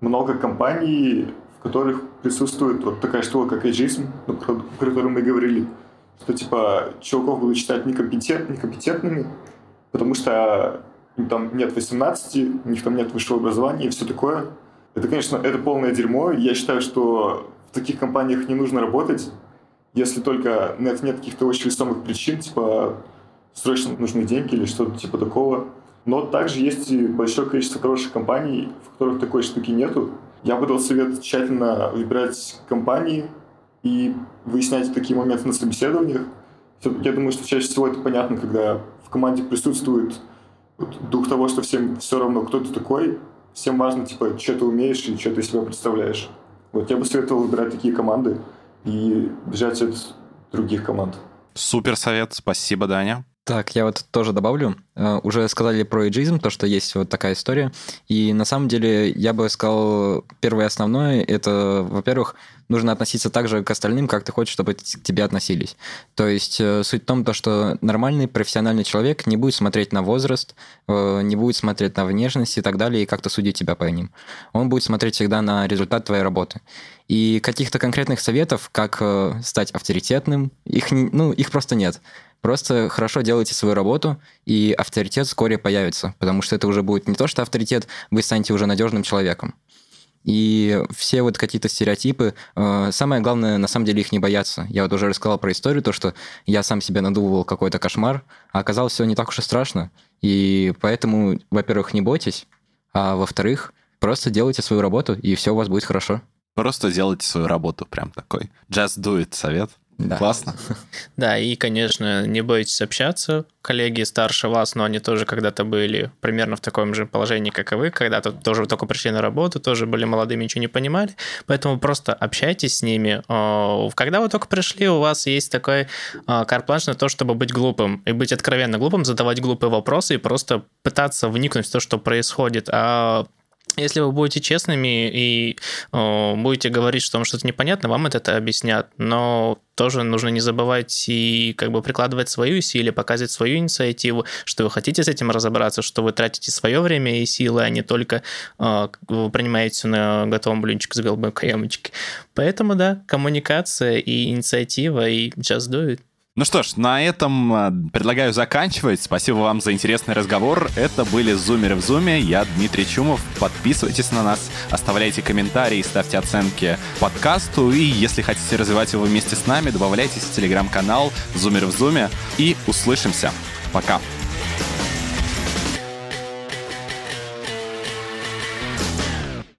много 0.00 0.38
компаний, 0.38 1.34
в 1.58 1.62
которых 1.62 2.00
присутствует 2.22 2.82
вот 2.82 3.00
такая 3.02 3.22
штука, 3.22 3.56
как 3.56 3.66
эйджизм, 3.66 4.10
про, 4.24 4.34
про 4.34 4.86
которую 4.86 5.10
мы 5.10 5.20
говорили, 5.20 5.66
что 6.20 6.32
типа 6.32 6.94
чуваков 7.00 7.40
будут 7.40 7.56
считать 7.56 7.86
некомпетент, 7.86 8.48
некомпетентными, 8.50 9.26
потому 9.90 10.14
что 10.14 10.82
им 11.16 11.28
там 11.28 11.56
нет 11.56 11.74
18, 11.74 12.64
у 12.64 12.68
них 12.68 12.82
там 12.82 12.96
нет 12.96 13.12
высшего 13.12 13.38
образования 13.38 13.86
и 13.86 13.90
все 13.90 14.04
такое. 14.04 14.46
Это, 14.94 15.08
конечно, 15.08 15.36
это 15.36 15.58
полное 15.58 15.92
дерьмо. 15.92 16.32
Я 16.32 16.54
считаю, 16.54 16.80
что 16.80 17.50
в 17.70 17.74
таких 17.74 17.98
компаниях 17.98 18.48
не 18.48 18.54
нужно 18.54 18.80
работать, 18.80 19.30
если 19.94 20.20
только 20.20 20.76
нет, 20.78 21.02
нет 21.02 21.16
каких-то 21.16 21.46
очень 21.46 21.66
весомых 21.66 22.02
причин, 22.02 22.40
типа 22.40 22.96
срочно 23.52 23.94
нужны 23.98 24.24
деньги 24.24 24.54
или 24.54 24.64
что-то 24.64 24.98
типа 24.98 25.18
такого. 25.18 25.66
Но 26.04 26.22
также 26.22 26.60
есть 26.60 26.90
и 26.90 27.06
большое 27.06 27.48
количество 27.48 27.80
хороших 27.80 28.12
компаний, 28.12 28.72
в 28.84 28.90
которых 28.92 29.20
такой 29.20 29.42
штуки 29.42 29.70
нету. 29.70 30.10
Я 30.42 30.56
бы 30.56 30.66
дал 30.66 30.80
совет 30.80 31.20
тщательно 31.22 31.90
выбирать 31.94 32.60
компании 32.68 33.26
и 33.82 34.14
выяснять 34.44 34.92
такие 34.94 35.18
моменты 35.18 35.46
на 35.46 35.52
собеседованиях. 35.52 36.22
Я 36.82 37.12
думаю, 37.12 37.32
что 37.32 37.46
чаще 37.46 37.66
всего 37.66 37.88
это 37.88 38.00
понятно, 38.00 38.36
когда 38.36 38.80
в 39.04 39.10
команде 39.10 39.42
присутствует 39.42 40.20
дух 41.10 41.28
того, 41.28 41.48
что 41.48 41.62
всем 41.62 41.96
все 41.96 42.18
равно, 42.18 42.42
кто 42.42 42.60
ты 42.60 42.72
такой, 42.72 43.18
всем 43.54 43.78
важно, 43.78 44.06
типа, 44.06 44.38
что 44.38 44.54
ты 44.54 44.64
умеешь 44.64 45.04
и 45.04 45.16
что 45.16 45.34
ты 45.34 45.42
себя 45.42 45.62
представляешь. 45.62 46.28
Вот 46.72 46.90
я 46.90 46.96
бы 46.96 47.04
советовал 47.04 47.42
выбирать 47.42 47.70
такие 47.72 47.94
команды 47.94 48.38
и 48.84 49.30
бежать 49.46 49.80
от 49.82 49.94
других 50.50 50.84
команд. 50.84 51.16
Супер 51.54 51.96
совет, 51.96 52.32
спасибо, 52.32 52.86
Даня. 52.86 53.24
Так, 53.44 53.74
я 53.74 53.84
вот 53.84 54.04
тоже 54.12 54.32
добавлю. 54.32 54.76
Э, 54.94 55.18
уже 55.24 55.48
сказали 55.48 55.82
про 55.82 56.04
эйджизм, 56.04 56.38
то, 56.38 56.48
что 56.48 56.64
есть 56.64 56.94
вот 56.94 57.08
такая 57.08 57.32
история. 57.32 57.72
И 58.06 58.32
на 58.32 58.44
самом 58.44 58.68
деле 58.68 59.10
я 59.10 59.32
бы 59.32 59.48
сказал, 59.48 60.24
первое 60.38 60.66
основное, 60.66 61.24
это, 61.24 61.84
во-первых, 61.88 62.36
нужно 62.68 62.92
относиться 62.92 63.30
так 63.30 63.48
же 63.48 63.64
к 63.64 63.70
остальным, 63.72 64.06
как 64.06 64.22
ты 64.22 64.30
хочешь, 64.30 64.52
чтобы 64.52 64.74
к 64.74 64.82
тебе 64.84 65.24
относились. 65.24 65.76
То 66.14 66.28
есть 66.28 66.60
э, 66.60 66.84
суть 66.84 67.02
в 67.02 67.06
том, 67.06 67.24
то, 67.24 67.32
что 67.32 67.78
нормальный 67.80 68.28
профессиональный 68.28 68.84
человек 68.84 69.26
не 69.26 69.36
будет 69.36 69.56
смотреть 69.56 69.92
на 69.92 70.02
возраст, 70.02 70.54
э, 70.86 71.22
не 71.22 71.34
будет 71.34 71.56
смотреть 71.56 71.96
на 71.96 72.04
внешность 72.04 72.56
и 72.58 72.62
так 72.62 72.76
далее, 72.76 73.02
и 73.02 73.06
как-то 73.06 73.28
судить 73.28 73.58
тебя 73.58 73.74
по 73.74 73.84
ним. 73.84 74.12
Он 74.52 74.68
будет 74.68 74.84
смотреть 74.84 75.16
всегда 75.16 75.42
на 75.42 75.66
результат 75.66 76.04
твоей 76.04 76.22
работы. 76.22 76.60
И 77.08 77.40
каких-то 77.40 77.80
конкретных 77.80 78.20
советов, 78.20 78.70
как 78.70 79.02
стать 79.42 79.72
авторитетным, 79.72 80.52
их, 80.64 80.92
ну, 80.92 81.32
их 81.32 81.50
просто 81.50 81.74
нет. 81.74 82.00
Просто 82.42 82.88
хорошо 82.88 83.22
делайте 83.22 83.54
свою 83.54 83.74
работу, 83.74 84.20
и 84.44 84.74
авторитет 84.76 85.28
вскоре 85.28 85.58
появится, 85.58 86.14
потому 86.18 86.42
что 86.42 86.56
это 86.56 86.66
уже 86.66 86.82
будет 86.82 87.08
не 87.08 87.14
то, 87.14 87.28
что 87.28 87.40
авторитет, 87.40 87.86
вы 88.10 88.20
станете 88.22 88.52
уже 88.52 88.66
надежным 88.66 89.04
человеком. 89.04 89.54
И 90.24 90.82
все 90.90 91.22
вот 91.22 91.38
какие-то 91.38 91.68
стереотипы, 91.68 92.34
э, 92.54 92.90
самое 92.92 93.22
главное, 93.22 93.58
на 93.58 93.68
самом 93.68 93.86
деле, 93.86 94.00
их 94.00 94.12
не 94.12 94.18
бояться. 94.18 94.66
Я 94.70 94.82
вот 94.82 94.92
уже 94.92 95.08
рассказал 95.08 95.38
про 95.38 95.52
историю, 95.52 95.82
то, 95.82 95.92
что 95.92 96.14
я 96.46 96.62
сам 96.62 96.80
себе 96.80 97.00
надумывал 97.00 97.44
какой-то 97.44 97.78
кошмар, 97.78 98.22
а 98.52 98.60
оказалось 98.60 98.92
все 98.92 99.04
не 99.04 99.14
так 99.14 99.28
уж 99.28 99.38
и 99.38 99.42
страшно. 99.42 99.90
И 100.20 100.74
поэтому, 100.80 101.38
во-первых, 101.50 101.94
не 101.94 102.02
бойтесь, 102.02 102.46
а 102.92 103.16
во-вторых, 103.16 103.72
просто 103.98 104.30
делайте 104.30 104.62
свою 104.62 104.82
работу, 104.82 105.14
и 105.14 105.34
все 105.36 105.52
у 105.52 105.56
вас 105.56 105.68
будет 105.68 105.84
хорошо. 105.84 106.20
Просто 106.54 106.92
делайте 106.92 107.26
свою 107.26 107.46
работу, 107.46 107.86
прям 107.86 108.10
такой. 108.10 108.50
Just 108.68 108.98
do 108.98 109.20
it 109.20 109.34
совет. 109.34 109.70
Да. 109.98 110.16
Классно. 110.16 110.54
Да, 111.16 111.38
и, 111.38 111.54
конечно, 111.56 112.26
не 112.26 112.40
бойтесь 112.40 112.80
общаться. 112.80 113.44
Коллеги 113.60 114.02
старше 114.02 114.48
вас, 114.48 114.74
но 114.74 114.84
они 114.84 114.98
тоже 114.98 115.24
когда-то 115.24 115.64
были 115.64 116.10
примерно 116.20 116.56
в 116.56 116.60
таком 116.60 116.94
же 116.94 117.06
положении, 117.06 117.50
как 117.50 117.72
и 117.72 117.76
вы, 117.76 117.90
когда-то 117.90 118.32
тоже 118.32 118.66
только 118.66 118.86
пришли 118.86 119.10
на 119.10 119.20
работу, 119.22 119.60
тоже 119.60 119.86
были 119.86 120.04
молодыми, 120.04 120.44
ничего 120.44 120.60
не 120.60 120.68
понимали. 120.68 121.14
Поэтому 121.46 121.78
просто 121.78 122.12
общайтесь 122.12 122.78
с 122.78 122.82
ними. 122.82 123.22
Когда 123.94 124.20
вы 124.20 124.28
только 124.28 124.48
пришли, 124.48 124.88
у 124.88 124.98
вас 124.98 125.26
есть 125.26 125.52
такой 125.52 125.86
карпланш 126.26 126.86
на 126.86 126.94
то, 126.94 127.08
чтобы 127.08 127.34
быть 127.34 127.52
глупым 127.52 128.02
и 128.04 128.12
быть 128.12 128.32
откровенно 128.32 128.78
глупым, 128.78 129.04
задавать 129.04 129.40
глупые 129.40 129.70
вопросы 129.70 130.14
и 130.14 130.18
просто 130.18 130.64
пытаться 130.82 131.28
вникнуть 131.28 131.66
в 131.66 131.70
то, 131.70 131.78
что 131.78 131.98
происходит. 131.98 132.68
А 132.72 133.26
Если 133.76 134.00
вы 134.00 134.12
будете 134.12 134.40
честными 134.40 135.08
и 135.08 135.56
э, 135.92 136.34
будете 136.36 136.68
говорить, 136.68 137.02
что 137.02 137.18
вам 137.18 137.24
что-то 137.24 137.46
непонятно, 137.46 137.88
вам 137.88 138.06
это, 138.06 138.18
это 138.18 138.36
объяснят. 138.36 138.88
Но 138.98 139.58
тоже 139.74 140.02
нужно 140.02 140.28
не 140.28 140.40
забывать 140.40 141.04
и 141.08 141.54
как 141.56 141.72
бы 141.72 141.80
прикладывать 141.80 142.28
свои 142.28 142.58
усилия, 142.58 142.92
показывать 142.92 143.30
свою 143.30 143.56
инициативу, 143.56 144.26
что 144.44 144.64
вы 144.64 144.70
хотите 144.70 145.02
с 145.02 145.08
этим 145.08 145.30
разобраться, 145.30 145.80
что 145.80 146.02
вы 146.02 146.12
тратите 146.12 146.50
свое 146.50 146.80
время 146.80 147.22
и 147.22 147.26
силы, 147.26 147.62
а 147.62 147.70
не 147.70 147.82
только 147.82 148.22
э, 148.58 148.88
принимаете 149.08 149.88
на 149.88 150.26
готовом 150.26 150.60
блинчике 150.60 150.98
с 150.98 151.02
голубой 151.02 151.32
каемочки. 151.32 151.92
Поэтому, 152.34 152.74
да, 152.74 153.02
коммуникация 153.06 153.96
и 153.96 154.26
инициатива, 154.26 155.08
и 155.08 155.30
just 155.30 155.70
do 155.70 155.88
it. 155.88 156.00
Ну 156.34 156.46
что 156.46 156.62
ж, 156.62 156.76
на 156.76 157.04
этом 157.04 157.52
а, 157.52 157.70
предлагаю 157.92 158.32
заканчивать. 158.32 159.02
Спасибо 159.02 159.36
вам 159.36 159.60
за 159.60 159.72
интересный 159.72 160.14
разговор. 160.14 160.70
Это 160.76 161.04
были 161.04 161.34
«Зумеры 161.34 161.74
в 161.74 161.82
Зуме». 161.82 162.18
Я 162.20 162.46
Дмитрий 162.56 162.86
Чумов. 162.86 163.22
Подписывайтесь 163.38 164.12
на 164.12 164.22
нас, 164.22 164.50
оставляйте 164.70 165.20
комментарии, 165.20 165.82
ставьте 165.82 166.16
оценки 166.16 166.78
подкасту. 167.00 167.70
И 167.70 167.82
если 167.82 168.22
хотите 168.22 168.56
развивать 168.56 168.94
его 168.94 169.04
вместе 169.04 169.36
с 169.36 169.46
нами, 169.46 169.68
добавляйтесь 169.68 170.22
в 170.22 170.34
телеграм-канал 170.34 171.12
«Зумеры 171.34 171.66
в 171.66 171.72
Зуме». 171.72 172.08
И 172.38 172.56
услышимся. 172.66 173.30
Пока. 173.70 174.00